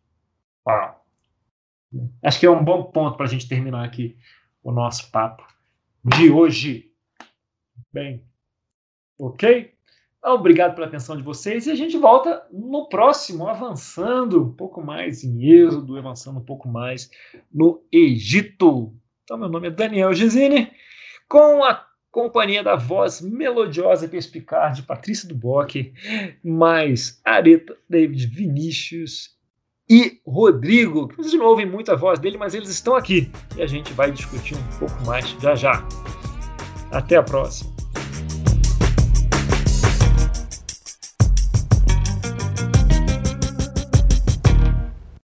Uau. 0.67 1.05
Acho 2.23 2.39
que 2.39 2.45
é 2.45 2.49
um 2.49 2.63
bom 2.63 2.83
ponto 2.83 3.15
para 3.15 3.25
a 3.25 3.29
gente 3.29 3.47
terminar 3.47 3.85
aqui 3.85 4.17
o 4.63 4.71
nosso 4.71 5.11
papo 5.11 5.45
de 6.03 6.29
hoje. 6.29 6.91
Bem, 7.93 8.23
ok? 9.17 9.73
Obrigado 10.23 10.73
pela 10.73 10.87
atenção 10.87 11.15
de 11.15 11.21
vocês 11.21 11.67
e 11.67 11.71
a 11.71 11.75
gente 11.75 11.97
volta 11.97 12.47
no 12.51 12.89
próximo, 12.89 13.47
avançando 13.47 14.43
um 14.43 14.51
pouco 14.51 14.81
mais 14.81 15.23
em 15.23 15.43
Êxodo, 15.43 15.97
avançando 15.97 16.39
um 16.39 16.43
pouco 16.43 16.67
mais 16.67 17.11
no 17.53 17.85
Egito. 17.91 18.91
Então, 19.23 19.37
meu 19.37 19.47
nome 19.47 19.67
é 19.67 19.71
Daniel 19.71 20.13
Gesine, 20.13 20.71
com 21.29 21.63
a 21.63 21.84
companhia 22.15 22.63
da 22.63 22.77
voz 22.77 23.19
melodiosa 23.19 24.05
e 24.05 24.07
perspicaz 24.07 24.77
de 24.77 24.83
Patrícia 24.83 25.27
Duboc, 25.27 25.91
mais 26.41 27.19
Areta, 27.25 27.75
David 27.89 28.27
Vinícius 28.27 29.31
e 29.89 30.21
Rodrigo, 30.25 31.09
que 31.09 31.17
vocês 31.17 31.33
não 31.33 31.45
ouvem 31.45 31.65
muito 31.65 31.91
a 31.91 31.95
voz 31.95 32.17
dele, 32.17 32.37
mas 32.37 32.53
eles 32.53 32.69
estão 32.69 32.95
aqui 32.95 33.29
e 33.57 33.61
a 33.61 33.67
gente 33.67 33.91
vai 33.91 34.11
discutir 34.11 34.55
um 34.55 34.79
pouco 34.79 35.05
mais 35.05 35.29
já 35.41 35.55
já. 35.55 35.85
Até 36.89 37.17
a 37.17 37.23
próxima. 37.23 37.74